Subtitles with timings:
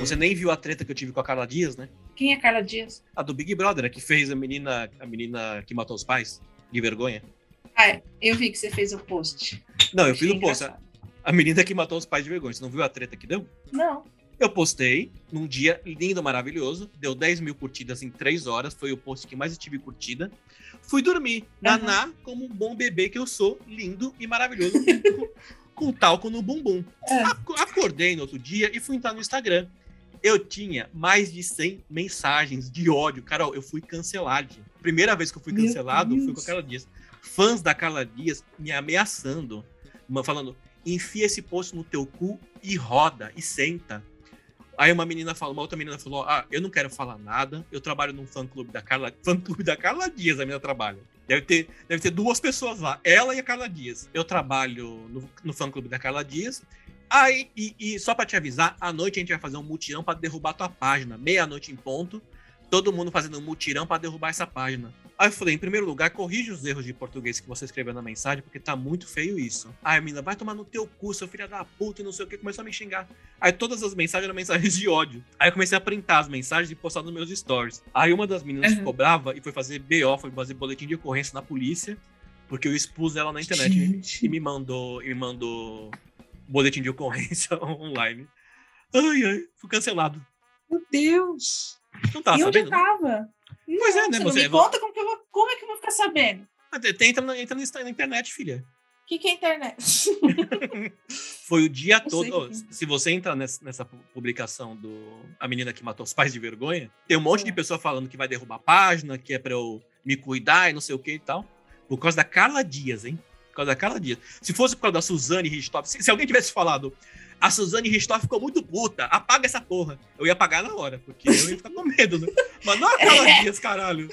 [0.00, 1.88] Você nem viu a treta que eu tive com a Carla Dias, né?
[2.14, 3.02] Quem é Carla Dias?
[3.16, 6.80] A do Big Brother, que fez a menina, a menina que matou os pais, de
[6.80, 7.22] vergonha.
[7.76, 9.64] Ah, eu vi que você fez o post.
[9.94, 10.64] Não, eu fiz Achei o post.
[10.64, 10.78] A,
[11.24, 12.52] a menina que matou os pais de vergonha.
[12.52, 13.46] Você não viu a treta que deu?
[13.72, 14.04] Não.
[14.42, 16.90] Eu postei num dia lindo, maravilhoso.
[16.98, 18.74] Deu 10 mil curtidas em 3 horas.
[18.74, 20.32] Foi o post que mais tive curtida.
[20.82, 21.44] Fui dormir.
[21.60, 25.28] Naná, como um bom bebê que eu sou, lindo e maravilhoso, com,
[25.86, 26.84] com talco no bumbum.
[27.08, 27.22] É.
[27.22, 29.68] Ac- Acordei no outro dia e fui entrar no Instagram.
[30.20, 33.22] Eu tinha mais de 100 mensagens de ódio.
[33.22, 34.54] Carol, eu fui cancelado.
[34.80, 36.44] Primeira vez que eu fui Meu cancelado foi com a.
[36.44, 36.88] Carla Dias.
[37.20, 39.64] Fãs da Carla Dias me ameaçando,
[40.24, 44.04] falando: enfia esse post no teu cu e roda e senta.
[44.76, 47.80] Aí uma menina falou, uma outra menina falou: Ah, eu não quero falar nada, eu
[47.80, 50.98] trabalho num fã clube da Carla, fã clube da Carla Dias, a menina trabalha.
[51.26, 54.08] Deve ter, deve ter duas pessoas lá, ela e a Carla Dias.
[54.12, 56.62] Eu trabalho no, no fã clube da Carla Dias.
[57.08, 60.02] Aí, e, e só pra te avisar, à noite a gente vai fazer um mutirão
[60.02, 61.18] pra derrubar tua página.
[61.18, 62.22] Meia-noite em ponto.
[62.70, 64.94] Todo mundo fazendo um mutirão pra derrubar essa página.
[65.22, 68.02] Aí eu falei, em primeiro lugar, corrige os erros de português que você escreveu na
[68.02, 69.72] mensagem, porque tá muito feio isso.
[69.80, 72.26] Aí a menina, vai tomar no teu cu, seu filho da puta e não sei
[72.26, 73.08] o que, começou a me xingar.
[73.40, 75.24] Aí todas as mensagens eram mensagens de ódio.
[75.38, 77.84] Aí eu comecei a printar as mensagens e postar nos meus stories.
[77.94, 78.78] Aí uma das meninas Uhum.
[78.78, 81.96] ficou brava e foi fazer BO, foi fazer boletim de ocorrência na polícia,
[82.48, 84.26] porque eu expus ela na internet Gente.
[84.26, 85.92] e me mandou, e me mandou
[86.48, 88.26] boletim de ocorrência online.
[88.92, 90.20] Ai, ai, fui cancelado.
[90.68, 91.78] Meu Deus.
[92.12, 92.74] Não tava e onde sabendo?
[92.74, 93.28] eu tava?
[93.78, 95.68] Pois é, né, Você você- me conta como, que eu vou, como é que eu
[95.68, 96.46] vou ficar sabendo?
[96.70, 98.64] Ah, tem- Entra na, entra na internet, filha.
[99.02, 99.76] O que, que é internet?
[101.46, 102.48] Foi o dia Não todo.
[102.48, 106.32] que se você entrar nessa, nessa pu- publicação do A Menina que Matou os Pais
[106.32, 107.52] de Vergonha, tem um monte de É.
[107.52, 110.80] pessoa falando que vai derrubar a página, que é pra eu me cuidar e não
[110.80, 111.44] sei o que e tal.
[111.88, 113.18] Por causa da Carla Dias, hein?
[113.50, 114.18] Por causa da Carla Dias.
[114.40, 116.96] Se fosse por causa da Suzane Richthofen, se, se alguém tivesse falado
[117.42, 119.98] a Suzane Richthofen ficou muito puta, apaga essa porra.
[120.16, 122.28] Eu ia apagar na hora, porque eu ia ficar com medo, né?
[122.64, 123.40] Mas não a Carla É.
[123.42, 124.08] Dias, caralho.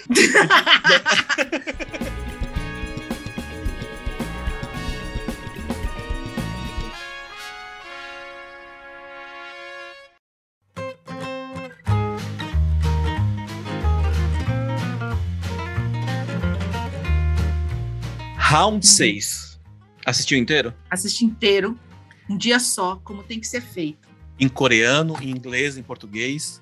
[18.38, 19.60] Round 6.
[20.04, 20.74] Assistiu inteiro?
[20.90, 21.78] Assisti inteiro,
[22.30, 24.08] um dia só, como tem que ser feito.
[24.40, 26.62] Em coreano, em inglês, em português.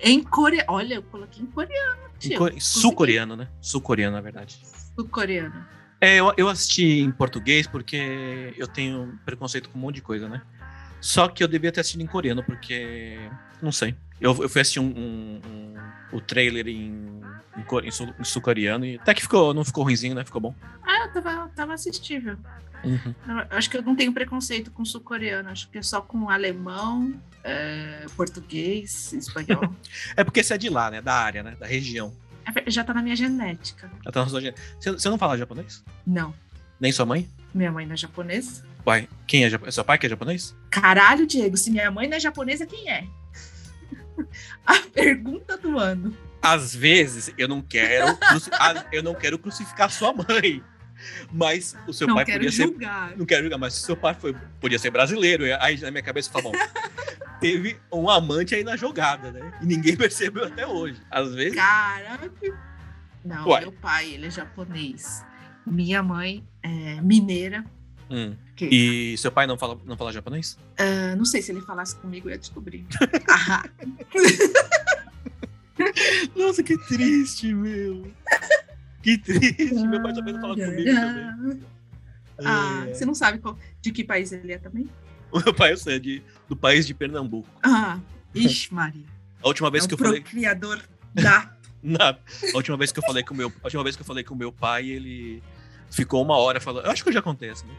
[0.00, 0.66] Em coreano.
[0.68, 2.38] Olha, eu coloquei em coreano, Em tio.
[2.38, 3.48] co- em sul-coreano, né?
[3.60, 4.58] Sul-coreano, na verdade.
[4.94, 5.64] Sul-coreano.
[6.00, 10.28] É, eu, eu assisti em português porque eu tenho preconceito com um monte de coisa,
[10.28, 10.42] né?
[11.00, 13.16] Só que eu devia ter assistido em coreano, porque.
[13.62, 13.94] Não sei.
[14.20, 15.74] Eu, eu fui assistir um, um- um-
[16.12, 17.20] o trailer em,
[17.84, 20.24] em, sul- em sul-coreano e até que ficou, não ficou ruimzinho, né?
[20.24, 20.54] Ficou bom.
[20.96, 22.36] Ah, eu tava, tava assistível.
[22.84, 23.14] Uhum.
[23.50, 28.06] Acho que eu não tenho preconceito com sul-coreano, acho que é só com alemão, é,
[28.16, 29.74] português, espanhol.
[30.16, 31.00] É porque você é de lá, né?
[31.02, 31.56] Da área, né?
[31.58, 32.14] Da região.
[32.54, 33.90] É, Já tá na minha genética.
[34.04, 35.82] Já tá na sua gen- Você, você não fala japonês?
[36.06, 36.32] Não.
[36.78, 37.28] Nem sua mãe?
[37.52, 38.64] Minha mãe não é japonesa.
[38.84, 39.74] Pai, quem é japonês?
[39.74, 40.54] Seu pai que é japonês?
[40.70, 43.04] Caralho, Diego, se minha mãe não é japonesa, quem é?
[44.64, 46.16] A pergunta do ano.
[46.40, 48.16] Às vezes eu não quero,
[48.92, 50.62] eu não quero crucificar sua mãe.
[51.32, 53.16] Mas o seu não pai podia ser julgar.
[53.16, 55.44] Não quero julgar, mas se seu pai foi, podia ser brasileiro.
[55.60, 56.58] Aí na minha cabeça eu falo, bom,
[57.40, 59.52] teve um amante aí na jogada, né?
[59.62, 61.00] E ninguém percebeu até hoje.
[61.10, 61.54] Às vezes.
[61.54, 62.30] Caraca.
[63.24, 63.62] Não, Uai.
[63.62, 65.24] meu pai, ele é japonês.
[65.66, 67.64] Minha mãe é mineira.
[68.08, 68.36] Hum.
[68.54, 68.66] Que,
[69.12, 70.56] E seu pai não fala, não fala japonês?
[70.78, 72.86] ah, não sei se ele falasse comigo, eu ia descobrir.
[73.28, 73.64] Ah,
[76.34, 78.10] Nossa, que triste, meu.
[79.06, 79.72] Que triste.
[79.86, 81.62] Meu pai também não fala comigo também.
[82.44, 82.92] Ah, É.
[82.94, 84.88] você não sabe qual- de que país ele é também?
[85.30, 87.48] O meu pai, eu sei, é de, do país de Pernambuco.
[87.62, 88.00] Ah,
[88.34, 89.04] ixi, Maria.
[89.42, 90.20] A última vez é que eu falei.
[90.20, 90.80] procriador
[91.14, 91.52] da.
[91.82, 92.18] Nada.
[92.52, 94.34] A última vez que eu falei com meu, a última vez que eu falei com
[94.34, 95.40] o meu pai, ele
[95.90, 96.86] ficou uma hora falando.
[96.86, 97.74] Eu acho que já acontece, né?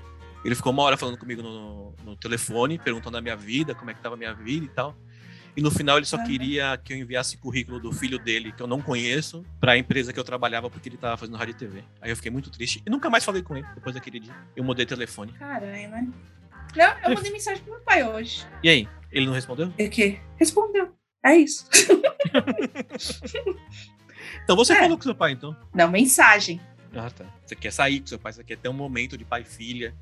[0.46, 3.94] Ele ficou uma hora falando comigo no, no telefone, perguntando a minha vida, como é
[3.94, 4.96] que tava a minha vida e tal.
[5.58, 8.68] E no final ele só queria que eu enviasse currículo do filho dele, que eu
[8.68, 11.84] não conheço, pra empresa que eu trabalhava, porque ele tava fazendo rádio e TV.
[12.00, 12.84] Aí eu fiquei muito triste.
[12.86, 14.36] E nunca mais falei com ele depois daquele dia.
[14.56, 15.32] Eu mudei telefone.
[15.34, 16.08] Caralho, né?
[16.76, 18.46] Não, eu mandei mensagem pro meu pai hoje.
[18.62, 18.88] E aí?
[19.12, 19.74] Ele não respondeu?
[19.80, 20.20] E que?
[20.38, 20.94] Respondeu.
[21.26, 21.68] É isso.
[24.44, 24.80] Então você É.
[24.80, 25.56] falou com seu pai, então.
[25.74, 26.62] Não, mensagem.
[26.96, 27.26] Ah, tá.
[27.46, 29.94] Você quer sair com seu pai, você quer ter um momento de pai e filha,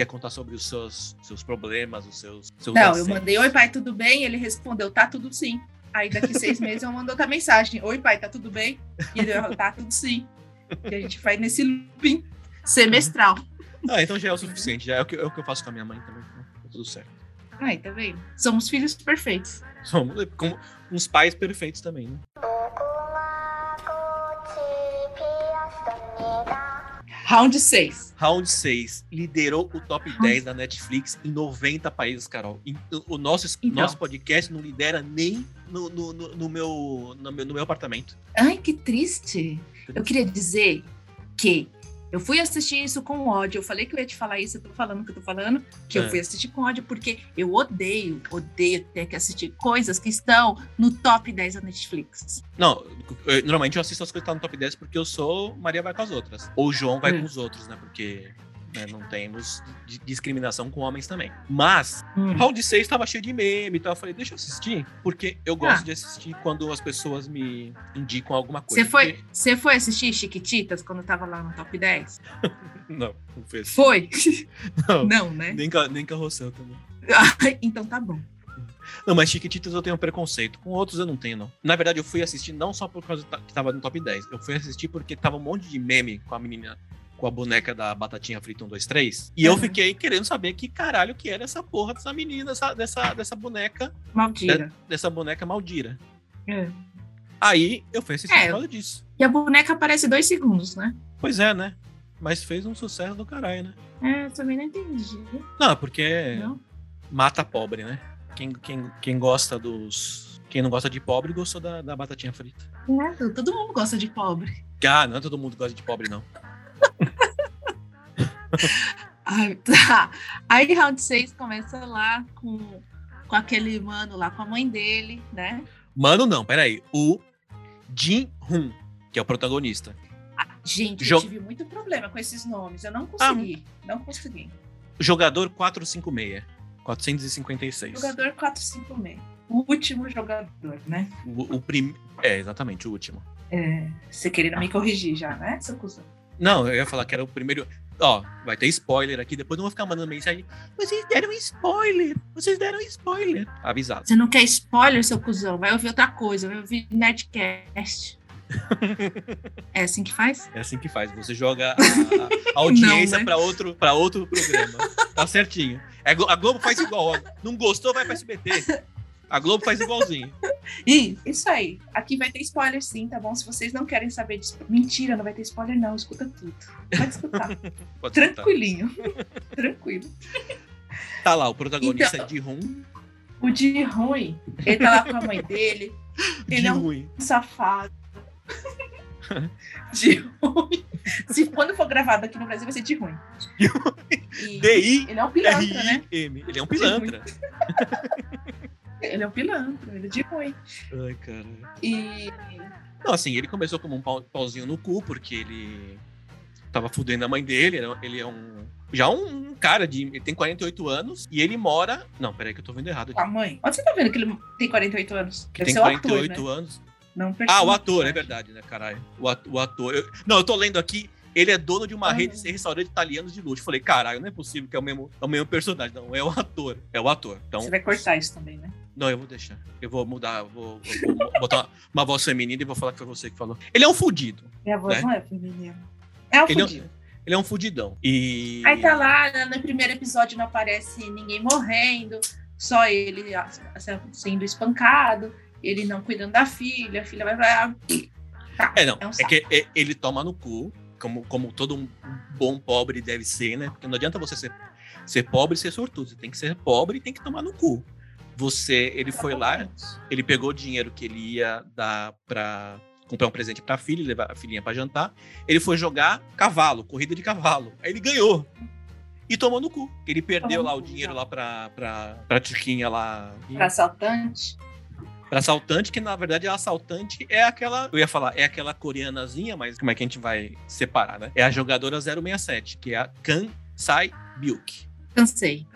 [0.00, 2.48] quer contar sobre os seus, seus problemas, os seus.
[2.58, 3.08] seus Não, eu acertos.
[3.08, 4.24] mandei, oi pai, tudo bem?
[4.24, 5.60] Ele respondeu, tá tudo sim.
[5.92, 8.80] Aí daqui seis meses eu mando outra mensagem, oi pai, tá tudo bem?
[9.14, 10.26] E ele, tá tudo sim.
[10.90, 12.24] E a gente vai nesse looping
[12.64, 13.36] semestral.
[13.88, 14.86] Ah, então já é o suficiente.
[14.86, 16.22] Já é o que, é o que eu faço com a minha mãe também.
[16.22, 17.10] Então, tá tudo certo.
[17.60, 18.18] Ai, tá vendo?
[18.38, 19.62] Somos filhos perfeitos.
[19.84, 20.58] Somos como
[20.90, 22.18] uns pais perfeitos também, né?
[27.30, 28.12] Round 6.
[28.16, 32.60] Round 6 liderou o top 10 da Netflix em 90 países, Carol.
[33.06, 33.82] O nosso, Então.
[33.84, 38.18] nosso podcast não lidera nem no, no, no- no meu, no, meu, no meu apartamento.
[38.36, 39.60] Ai, que triste.
[39.94, 40.82] Eu queria dizer
[41.36, 41.68] que
[42.12, 43.58] eu fui assistir isso com ódio.
[43.58, 45.20] Eu falei que eu ia te falar isso, eu tô falando o que eu tô
[45.20, 46.04] falando, que É.
[46.04, 50.56] eu fui assistir com ódio, porque eu odeio, odeio ter que assistir coisas que estão
[50.78, 52.42] no top 10 da Netflix.
[52.58, 52.84] Não,
[53.26, 55.82] eu- normalmente eu assisto as coisas que estão no top 10 porque eu sou Maria
[55.82, 56.50] vai com as outras.
[56.56, 57.20] Ou João vai Hum.
[57.20, 57.76] com os outros, né?
[57.76, 58.32] Porque
[58.74, 61.30] né, não temos di- discriminação com homens também.
[61.48, 62.32] Mas, Hum.
[62.36, 63.92] Round 6 tava cheio de meme e tal.
[63.92, 64.86] Eu falei, deixa eu assistir.
[65.02, 65.84] Porque eu gosto Ah.
[65.84, 68.82] de assistir quando as pessoas me indicam alguma coisa.
[68.84, 72.20] Você foi, Porque- você foi assistir Chiquititas quando tava lá no top 10?
[72.88, 73.70] Não, não foi assim.
[73.74, 74.08] Foi?
[74.88, 75.04] Não.
[75.06, 75.52] Não, né?
[75.52, 76.76] Nem, nem carrossel também.
[77.62, 78.18] então tá bom.
[79.06, 80.58] Não, mas Chiquititas eu tenho preconceito.
[80.58, 81.52] Com outros eu não tenho, não.
[81.62, 84.26] Na verdade, eu fui assistir não só por causa que tava no top 10.
[84.32, 86.76] Eu fui assistir porque tava um monte de meme com a menina,
[87.20, 89.32] com a boneca da Batatinha Frita 1, 2, 3.
[89.36, 93.12] E eu fiquei querendo saber que caralho que era essa porra dessa menina, dessa, dessa,
[93.12, 94.72] dessa boneca, Maldira.
[94.88, 95.98] dessa boneca maldira.
[96.48, 96.68] É.
[97.38, 98.46] Aí eu fui assistir É.
[98.46, 99.04] por causa disso.
[99.18, 100.94] E a boneca aparece dois segundos, né?
[101.18, 101.74] Pois é, né?
[102.18, 103.74] Mas fez um sucesso do caralho, né?
[104.02, 105.18] É, eu também não entendi.
[105.60, 106.58] Não, porque Não?
[107.12, 108.00] mata pobre, né?
[108.34, 110.40] Quem, quem, quem gosta dos.
[110.48, 112.64] Quem não gosta de pobre gostou da, da batatinha frita.
[112.88, 114.64] É, todo mundo gosta de pobre.
[114.86, 116.22] Ah, não é todo mundo gosta de pobre, não.
[119.24, 120.10] Ai, tá.
[120.48, 122.58] Aí round 6 começa lá com,
[123.28, 125.62] com aquele mano lá, com a mãe dele, né?
[125.94, 126.82] Mano, não, peraí.
[126.92, 127.18] O
[127.94, 128.72] Jin Hun,
[129.12, 129.94] que é o protagonista.
[130.64, 132.84] Gente, Jo- eu tive muito problema com esses nomes.
[132.84, 133.64] Eu não consegui.
[133.66, 133.86] Ah.
[133.86, 134.50] Não consegui.
[134.98, 136.44] Jogador 456.
[136.84, 137.94] 456.
[138.00, 139.18] Jogador 456.
[139.48, 141.08] O último jogador, né?
[141.26, 141.94] O, o prim...
[142.22, 143.22] É, exatamente, o último.
[143.50, 146.04] É, você querendo me corrigir já, né, seu cuzão?
[146.40, 147.66] Não, eu ia falar que era o primeiro.
[148.00, 150.42] Ó, vai ter spoiler aqui, depois não vou ficar mandando mensagem.
[150.76, 152.16] Vocês deram spoiler!
[152.34, 153.46] Vocês deram spoiler!
[153.62, 154.08] Avisado.
[154.08, 155.58] Você não quer spoiler, seu cuzão?
[155.58, 158.18] Vai ouvir outra coisa, vai ouvir Nerdcast.
[159.74, 160.50] é assim que faz?
[160.54, 161.12] É assim que faz.
[161.12, 163.24] Você joga a, a- audiência né?
[163.24, 164.78] pra outro, pra outro programa.
[165.14, 165.80] Tá certinho.
[166.04, 167.08] É, a Globo faz igual.
[167.08, 167.18] ó.
[167.42, 168.50] Não gostou, vai pra SBT.
[169.30, 170.32] A Globo faz igualzinho.
[170.86, 171.78] Ih, isso aí.
[171.94, 173.34] Aqui vai ter spoiler sim, tá bom?
[173.34, 174.58] Se vocês não querem saber disso.
[174.68, 175.94] Mentira, não vai ter spoiler, não.
[175.94, 176.52] Escuta tudo.
[176.90, 177.48] Pode escutar.
[177.56, 178.10] Pode escutar.
[178.34, 178.90] Tranquilinho.
[179.54, 180.10] Tranquilo.
[181.22, 182.82] Tá lá, o protagonista Então- de Rum.
[183.40, 185.90] O de ruim, ele tá lá com a mãe dele.
[186.46, 187.08] Ele De é um ruim.
[187.16, 187.90] safado.
[189.94, 190.84] De ruim.
[191.28, 193.14] Se quando for gravado aqui no Brasil, vai ser de ruim.
[193.58, 195.06] E DI.
[195.08, 196.02] ele é um pilantra, né?
[196.12, 197.22] Ele é um pilantra.
[199.00, 200.54] Ele é um pilantra, ele é de ruim.
[201.06, 201.46] Ai, cara.
[201.82, 202.30] E
[203.04, 205.98] Não, assim, ele começou como um pau- pauzinho no cu, porque ele
[206.70, 207.78] tava fudendo a mãe dele.
[208.02, 208.64] Ele é um.
[208.92, 210.02] Já um cara de.
[210.02, 212.06] Ele tem 48 anos e ele mora.
[212.18, 213.20] Não, peraí, que eu tô vendo errado aqui.
[213.20, 213.58] a mãe.
[213.64, 215.48] Onde você tá vendo que ele tem 48 anos?
[215.52, 216.50] Que Deve tem ser o ator, 48 né?
[216.50, 216.80] anos.
[217.16, 219.02] Não o Ah, o ator, é verdade, né, caralho?
[219.18, 219.94] O at- o ator.
[219.94, 221.08] eu- Não, eu tô lendo aqui.
[221.34, 222.12] Ele é dono de uma Ah.
[222.12, 223.62] rede de restaurantes italianos de luxo.
[223.64, 225.94] Falei, caralho, não é possível que é o mesmo, é o mesmo personagem.
[225.94, 226.76] Não, é o ator.
[226.92, 227.38] É o ator.
[227.48, 228.68] Então, Você vai cortar isso também, né?
[228.96, 229.58] Não, eu vou deixar.
[229.80, 232.98] Eu vou mudar, eu vou, eu vou botar uma, voz feminina e vou falar que
[232.98, 233.56] foi você que falou.
[233.72, 234.42] Ele é um fudido.
[234.64, 235.02] Minha voz Né?
[235.02, 235.78] não é feminina.
[236.30, 236.90] É um Ele é um- fudido.
[237.26, 237.98] Ele é um fudidão.
[238.02, 238.62] E.
[238.66, 242.18] Aí tá lá, no primeiro episódio não aparece ninguém morrendo,
[242.58, 243.24] só ele
[244.12, 245.32] sendo espancado,
[245.62, 247.74] ele não cuidando da filha, a filha vai pra.
[248.56, 248.96] Tá, É, não.
[249.00, 251.86] é um É, que é- ele toma no cu, como, como todo um
[252.36, 253.68] bom pobre deve ser, né?
[253.70, 254.52] Porque não adianta você ser,
[255.06, 256.08] ser pobre e ser sortudo.
[256.10, 257.84] Você tem que ser pobre e tem que tomar no cu.
[258.40, 259.68] Você, ele foi lá,
[260.10, 264.32] ele pegou o dinheiro que ele ia dar pra comprar um presente pra filha, levar
[264.32, 265.12] a filhinha pra jantar.
[265.46, 267.74] Ele foi jogar cavalo, corrida de cavalo.
[267.82, 268.46] Aí ele ganhou.
[269.28, 269.90] E tomou no cu.
[270.06, 271.18] Ele perdeu lá o dinheiro já.
[271.18, 273.34] lá pra, pra, pra Tiquinha lá.
[273.52, 274.56] Pra assaltante.
[275.28, 277.90] Pra assaltante, que na verdade a assaltante é aquela.
[277.92, 281.30] Eu ia falar, é aquela coreanazinha, mas como é que a gente vai separar, né?
[281.34, 284.88] É a jogadora 067, que é a Kansai Byuk.
[285.14, 285.66] Cansei.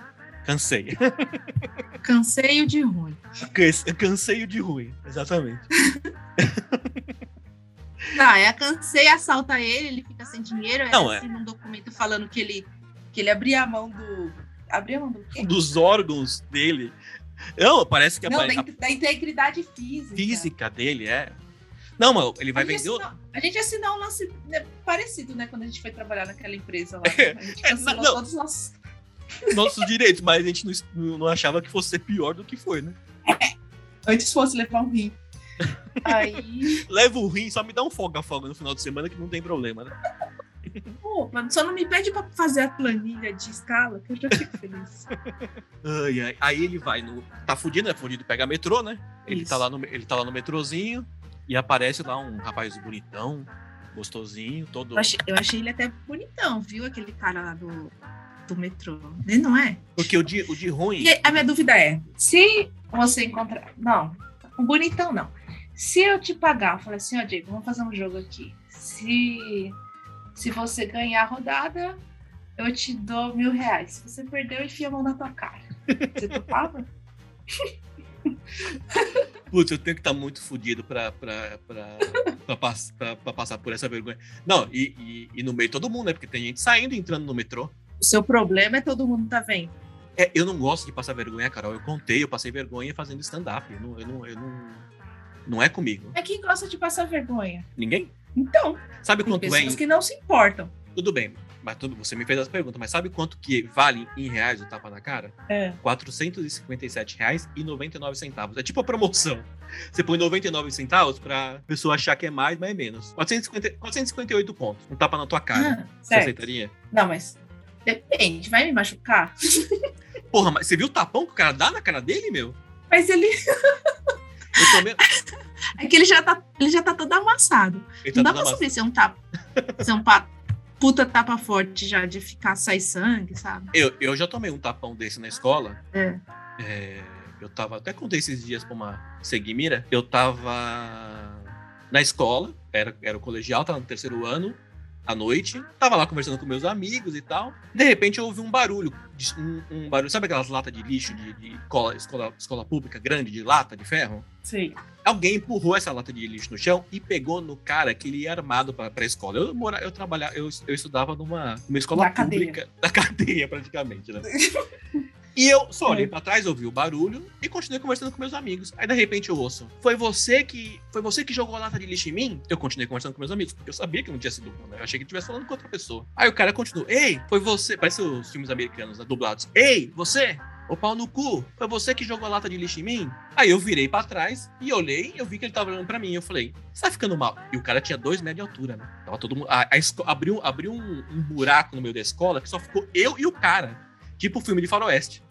[0.44, 0.96] Cansei.
[2.02, 3.16] Cansei o de ruim.
[3.52, 5.60] Canse- Canseio de ruim, exatamente.
[8.16, 10.88] Tá, é a cansei, assalta ele, ele fica sem dinheiro.
[10.90, 11.20] Não, é.
[11.22, 12.66] um documento falando que ele,
[13.12, 14.32] que ele abria a mão do.
[14.70, 15.44] Abria a mão do quê?
[15.44, 16.92] Dos órgãos dele.
[17.58, 20.14] Não, parece que Não, apare- da, da integridade física.
[20.14, 21.32] física dele é.
[21.98, 22.76] Não, mano, ele vai a, vender.
[22.80, 23.00] assinou,
[23.32, 25.46] a gente assinou um lance né, parecido, né?
[25.46, 27.04] Quando a gente foi trabalhar naquela empresa lá.
[27.18, 28.02] É, A gente é, não.
[28.02, 28.72] todos os nossos.
[29.55, 32.83] nossos direitos, mas a gente não, não achava que fosse ser pior do que foi,
[32.83, 32.93] né?
[34.07, 35.12] Antes fosse levar um rim.
[36.05, 36.87] Aí.
[36.88, 39.41] Leva o rim, só me dá um folga-folga no final de semana que não tem
[39.41, 39.93] problema, né?
[41.00, 44.29] Pô, mano, só não me pede pra fazer a planilha de escala, que eu já
[44.31, 45.07] fico feliz.
[45.85, 46.37] Ai, ai.
[46.41, 47.23] Aí ele vai no.
[47.47, 47.95] Tá fudido, né?
[47.95, 48.99] Fudido pega metrô, né?
[49.26, 49.50] Ele Isso.
[49.50, 51.07] tá, lá no, ele tá lá no metrozinho
[51.49, 53.47] e aparece lá um rapaz bonitão,
[53.95, 54.95] gostosinho, todo.
[54.95, 56.85] Eu achei, eu achei ele até bonitão, viu?
[56.85, 57.93] Aquele cara lá do,
[58.48, 58.98] do metrô.
[59.26, 59.76] Ele não é?
[59.96, 61.02] Porque o de, o de ruim.
[61.02, 63.72] E a minha dúvida é: se você encontrar.
[63.76, 64.14] Não,
[64.58, 65.30] um bonitão não.
[65.74, 68.54] Se eu te pagar, eu falar assim, ó, Diego, vamos fazer um jogo aqui.
[68.68, 69.72] Se,
[70.34, 71.98] se você ganhar a rodada,
[72.56, 73.94] eu te dou mil reais.
[73.94, 75.60] Se você perder, eu enfio a mão na tua cara.
[76.14, 76.84] Você topava?
[79.50, 81.98] Putz, eu tenho que estar muito fudido pra, pra, pra,
[82.46, 84.18] pra, pass- pra- pra passar por essa vergonha.
[84.46, 86.12] Não, e, e, e no meio todo mundo, né?
[86.12, 87.70] Porque tem gente saindo e entrando no metrô.
[88.04, 89.70] O seu problema é todo mundo tá vendo.
[90.14, 91.73] É, eu não gosto de passar vergonha, Carol.
[91.73, 93.73] Eu contei, eu passei vergonha fazendo stand-up.
[93.73, 94.70] Eu não, eu não, eu não,
[95.46, 96.11] não é comigo.
[96.14, 97.64] É quem gosta de passar vergonha.
[97.75, 98.11] Ninguém?
[98.37, 99.49] Então, Sabe quanto é?
[99.49, 100.70] pessoas que não se importam.
[100.94, 101.32] Tudo bem,
[101.62, 104.66] mas tudo, você me fez as perguntas, mas sabe quanto que vale em reais o
[104.66, 105.32] tapa na cara?
[105.49, 105.73] É.
[105.82, 108.56] 457 reais e 99 centavos.
[108.58, 109.42] É tipo a promoção.
[109.90, 113.12] Você põe 99 centavos pra pessoa achar que é mais, mas é menos.
[113.14, 114.84] 450, 458 pontos.
[114.90, 115.88] Um tapa na tua cara.
[115.88, 116.20] Ah, Você certo.
[116.20, 116.70] aceitaria?
[116.92, 117.37] Não, mas
[117.85, 119.35] depende, vai me machucar?
[120.31, 122.55] Porra, mas você viu o tapão que o cara dá na cara dele, meu?
[122.91, 123.26] Mas ele.
[124.57, 124.95] Eu tomei.
[125.79, 127.85] É que ele já tá, ele já tá todo amassado.
[128.05, 129.19] Ele Não tá dá pra saber se é um tapa.
[129.83, 130.29] se é um pa-
[130.79, 133.69] puta tapa forte já de ficar sai sangue, sabe?
[133.75, 135.76] eu, eu já tomei um tapão desse na escola.
[135.93, 136.19] É.
[136.61, 137.03] É,
[137.41, 139.85] eu tava, até contei esses dias pra uma seguimira.
[139.91, 140.53] Eu tava
[141.91, 144.55] na escola, era, era o colegial, tava no terceiro ano,
[145.06, 145.62] à noite.
[145.78, 147.52] Tava lá conversando com meus amigos e tal.
[147.75, 148.92] De repente eu ouvi um barulho.
[149.38, 153.30] Um, um barulho, sabe aquelas latas de lixo de, de escola, escola, escola pública grande,
[153.30, 154.25] de lata de ferro?
[154.42, 154.75] Sei.
[155.04, 158.32] Alguém empurrou essa lata de lixo no chão e pegou no cara que ele ia
[158.32, 159.38] armado pra, pra escola.
[159.38, 162.40] Eu, mora, eu trabalhava, eu, eu estudava numa, numa escola Da cadeia.
[162.46, 164.20] pública da cadeia, praticamente, né?
[165.37, 166.09] E eu só olhei É.
[166.09, 168.73] pra trás, ouvi o barulho e continuei conversando com meus amigos.
[168.76, 170.81] Aí de repente eu ouço: Foi você que.
[170.93, 172.43] Foi você que jogou a lata de lixo em mim?
[172.49, 174.76] Eu continuei conversando com meus amigos, porque eu sabia que não tinha sido eu, né?
[174.79, 176.07] Eu achei que estivesse falando com outra pessoa.
[176.17, 177.76] Aí o cara continuou: Ei, foi você.
[177.76, 179.49] Parece os filmes americanos, né, dublados.
[179.55, 180.38] Ei, você!
[180.67, 183.11] Ô pau no cu, foi você que jogou a lata de lixo em mim?
[183.37, 186.14] Aí eu virei pra trás e olhei, eu vi que ele tava olhando pra mim.
[186.14, 187.37] Eu falei, você tá ficando mal?
[187.53, 188.88] E o cara tinha dois metros de altura, né?
[189.05, 189.47] Tava todo mundo.
[189.50, 192.88] A, a esco- abriu abriu um, um buraco no meio da escola que só ficou
[192.95, 193.79] eu e o cara.
[194.17, 195.23] Tipo filme de faroeste.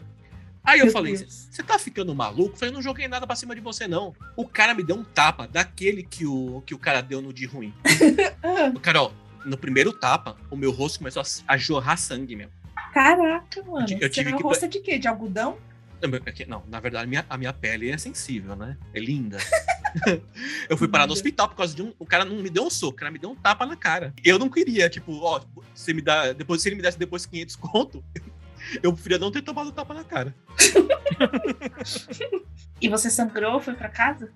[0.64, 2.54] Aí eu Meu falei, você tá ficando maluco?
[2.54, 4.16] Eu falei, não joguei nada pra cima de você, não.
[4.36, 7.46] O cara me deu um tapa daquele que o, que o cara deu no de
[7.46, 7.74] ruim.
[8.82, 9.14] Carol,
[9.46, 12.50] no primeiro tapa, o meu rosto começou a, a jorrar sangue, meu.
[12.94, 13.86] caraca, mano.
[14.00, 14.98] Eu tive Você que- rosto de quê?
[14.98, 15.58] De algodão?
[16.02, 18.78] Não, é na verdade, a minha, a minha pele é sensível, né?
[18.94, 19.38] É linda.
[20.70, 21.94] eu fui parar no hospital por causa de um.
[22.00, 24.14] O cara não me deu um soco, o cara me deu um tapa na cara.
[24.24, 25.42] Eu não queria, tipo, ó,
[25.74, 26.34] se me dá.
[26.34, 28.22] Depois, se ele me desse depois 500 conto, eu
[28.82, 30.36] preferia não ter tomado tapa na cara.
[32.82, 34.30] E você sangrou, foi pra casa?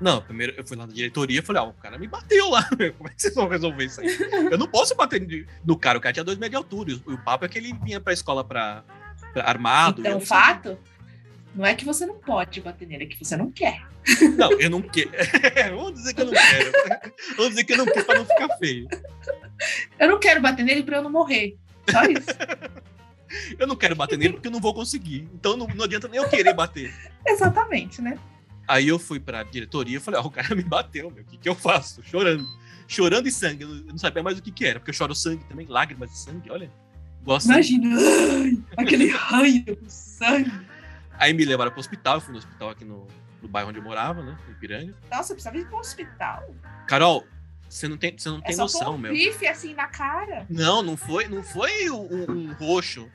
[0.00, 2.66] Não, primeiro eu fui lá na diretoria e falei, ó, o cara me bateu lá.
[2.96, 4.18] Como é que vocês vão resolver isso aí?
[4.50, 6.90] Eu não posso bater no cara, o cara tinha dois metros de altura.
[6.92, 8.82] E o, papo é que ele vinha pra escola pra,
[9.34, 10.00] pra armado.
[10.00, 10.54] eu então, o sabia.
[10.54, 10.78] fato
[11.54, 13.82] não é que você não pode bater nele, é que você não quer.
[14.38, 15.10] Não, eu não quero.
[15.76, 16.72] Vamos dizer que eu não quero.
[17.36, 18.88] Vamos dizer que eu não quero pra não ficar feio.
[19.98, 21.56] Eu não quero bater nele pra eu não morrer.
[21.90, 22.28] Só isso.
[23.58, 25.28] Eu não quero bater nele porque eu não vou conseguir.
[25.34, 26.94] Então não, não adianta nem eu querer bater.
[27.26, 28.18] Exatamente, né?
[28.68, 31.22] Aí eu fui pra diretoria e falei, ó, o cara me bateu, meu.
[31.22, 32.02] O que, que eu faço?
[32.02, 32.44] Chorando.
[32.88, 33.62] Chorando e sangue.
[33.62, 35.66] Eu não- eu não sabia mais o que, que era, porque eu choro sangue também,
[35.68, 36.70] lágrimas de sangue, olha.
[37.24, 37.46] Gosto.
[37.46, 40.52] Imagina, ai, aquele raio com sangue.
[41.18, 43.06] Aí me levaram pro hospital, eu fui no hospital aqui no,
[43.42, 44.36] no bairro onde eu morava, né?
[44.48, 44.94] Em Piranga.
[45.10, 46.54] Nossa, eu precisava ir pro hospital.
[46.86, 47.26] Carol,
[47.68, 49.12] você não tem, você não É tem só noção, um meu.
[49.12, 50.46] bife assim na cara.
[50.48, 53.08] Não, não foi, não foi um, um- roxo.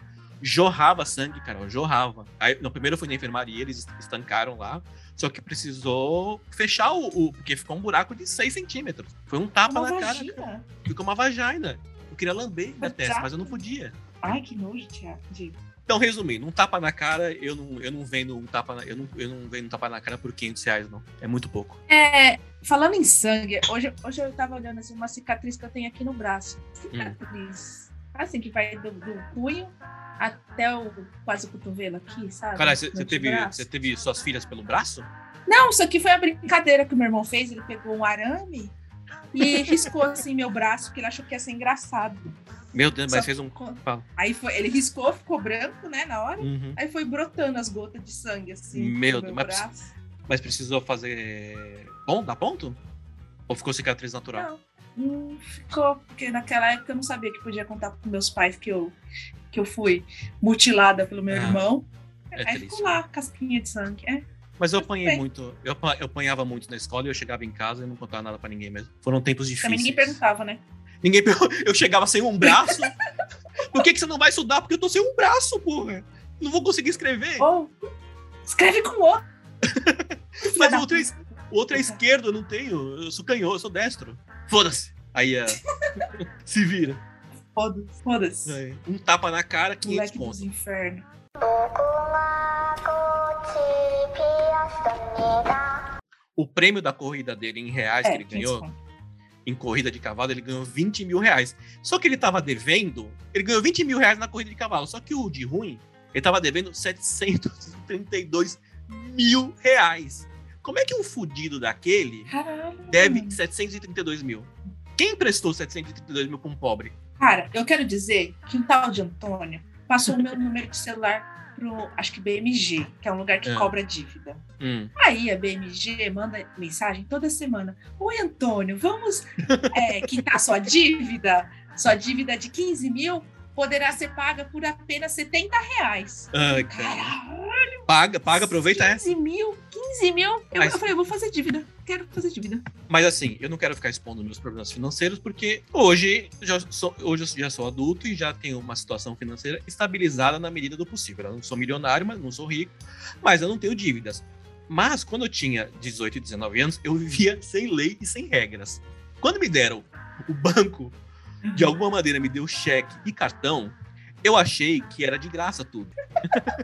[0.43, 2.25] Jorrava sangue, Carol, jorrava.
[2.39, 4.81] Aí, no primeiro eu fui na enfermaria, eles estancaram lá.
[5.15, 7.27] Só que precisou fechar o.
[7.27, 9.07] o- porque ficou um buraco de 6 centímetros.
[9.27, 10.13] Foi um tapa Uma na cara.
[10.15, 10.65] vagina.
[10.83, 11.79] Ficou uma vagina.
[12.09, 12.95] Eu queria lamber na Exato.
[12.95, 13.93] testa, mas eu não podia.
[14.19, 15.19] Ai, que nojo, Tiago.
[15.91, 18.95] Então, resumindo, um tapa na cara, eu não, eu não vendo um tapa na, eu
[18.95, 21.03] não, eu não vendo um tapa na cara por 500 reais, não.
[21.19, 21.77] É muito pouco.
[21.89, 25.89] É, falando em sangue, hoje, hoje eu tava olhando assim, uma cicatriz que eu tenho
[25.89, 26.57] aqui no braço.
[26.57, 26.75] Hum.
[26.75, 27.91] Cicatriz.
[28.13, 29.67] Assim, que vai do, do punho
[30.17, 30.89] até o
[31.25, 32.57] quase o cotovelo aqui, sabe?
[32.57, 35.03] Cara, você teve, você teve suas filhas pelo braço?
[35.45, 37.51] Não, isso aqui foi a brincadeira que o meu irmão fez.
[37.51, 38.71] Ele pegou um arame
[39.33, 42.17] e riscou assim meu braço, porque ele achou que ia ser engraçado.
[42.73, 43.45] Meu Deus, Só mas fez um.
[43.49, 43.73] ficou-.
[44.15, 46.39] Aí foi, ele riscou, ficou branco, né, na hora.
[46.41, 46.73] Uhum.
[46.77, 48.81] Aí foi brotando as gotas de sangue, assim.
[48.89, 49.93] Meu Deus, mas-.
[50.29, 51.85] Mas precisou fazer.
[52.07, 52.75] Bom, dá ponto?
[53.47, 54.57] Ou ficou cicatriz natural?
[54.95, 58.55] Não, não ficou, porque naquela época eu não sabia que podia contar com meus pais
[58.55, 58.91] que eu,
[59.51, 60.05] que eu fui
[60.41, 61.85] mutilada pelo meu Ah, irmão.
[62.31, 62.69] é Aí triste.
[62.69, 64.03] ficou lá, casquinha de sangue.
[64.09, 64.23] É.
[64.57, 65.17] Mas eu apanhei bem.
[65.17, 65.53] muito.
[65.63, 68.37] Eu, eu apanhava muito na escola e eu chegava em casa e não contava nada
[68.39, 68.89] pra ninguém mesmo.
[69.01, 69.63] Foram tempos difíceis.
[69.69, 70.59] Também ninguém perguntava, né?
[71.03, 71.23] Ninguém
[71.65, 72.81] Eu chegava sem um braço.
[73.71, 74.61] Por que, que você não vai estudar?
[74.61, 76.03] Porque eu tô sem um braço, porra.
[76.39, 77.41] Não vou conseguir escrever.
[77.41, 77.69] Ou
[78.43, 79.21] escreve com o
[80.57, 81.01] Mas o outro, é,
[81.51, 83.03] o outro é esquerdo, eu não tenho.
[83.03, 84.17] Eu sou canhoto, eu sou destro.
[84.49, 84.91] Foda-se.
[85.13, 85.45] Aí é.
[86.45, 86.97] Se vira.
[87.53, 88.03] Foda-se.
[88.03, 88.51] Foda-se.
[88.51, 90.39] É, Um tapa na cara, 500 Moleque pontos.
[90.39, 91.03] dos infernos.
[96.35, 98.73] O prêmio da corrida dele em reais que ele 500 ganhou.
[99.51, 101.55] Em corrida de cavalo, ele ganhou 20 mil reais.
[101.81, 104.87] Só que ele tava devendo, ele ganhou 20 mil reais na corrida de cavalo.
[104.87, 105.79] Só que o de ruim,
[106.13, 108.59] ele tava devendo 732
[109.13, 110.27] mil reais.
[110.61, 112.77] Como é que um fudido daquele Caralho.
[112.89, 114.45] deve 732 mil?
[114.95, 116.93] Quem emprestou 732 mil pra um pobre?
[117.19, 121.40] Cara, eu quero dizer que um tal de Antônio passou o meu número de celular
[121.61, 123.53] pro, acho que BMG, que é um lugar que É.
[123.53, 124.35] cobra dívida.
[124.59, 124.89] Hum.
[125.05, 127.77] Aí a BMG manda mensagem toda semana.
[127.99, 129.23] Oi, Antônio, vamos
[129.75, 131.47] é, quitar sua dívida?
[131.77, 133.23] Sua dívida de 15 mil
[133.55, 136.29] poderá ser paga por apenas 70 reais.
[136.33, 136.83] Ai, cara.
[136.95, 138.93] Caralho, Paga, paga, aproveita é.
[138.93, 140.29] 15 mil, 15 mil.
[140.29, 141.65] Eu, Mas- eu falei, eu vou fazer dívida.
[141.85, 142.61] Quero fazer dívida.
[142.87, 147.23] Mas assim, eu não quero ficar expondo meus problemas financeiros, porque hoje, já sou, hoje
[147.23, 151.25] eu já sou adulto e já tenho uma situação financeira estabilizada na medida do possível.
[151.25, 152.71] Eu não sou milionário, mas não sou rico,
[153.21, 154.23] mas eu não tenho dívidas.
[154.69, 158.81] Mas quando eu tinha 18 e 19 anos, eu vivia sem lei e sem regras.
[159.19, 159.83] Quando me deram
[160.29, 160.93] o banco,
[161.55, 163.71] de alguma maneira me deu cheque e cartão,
[164.23, 165.89] eu achei que era de graça tudo.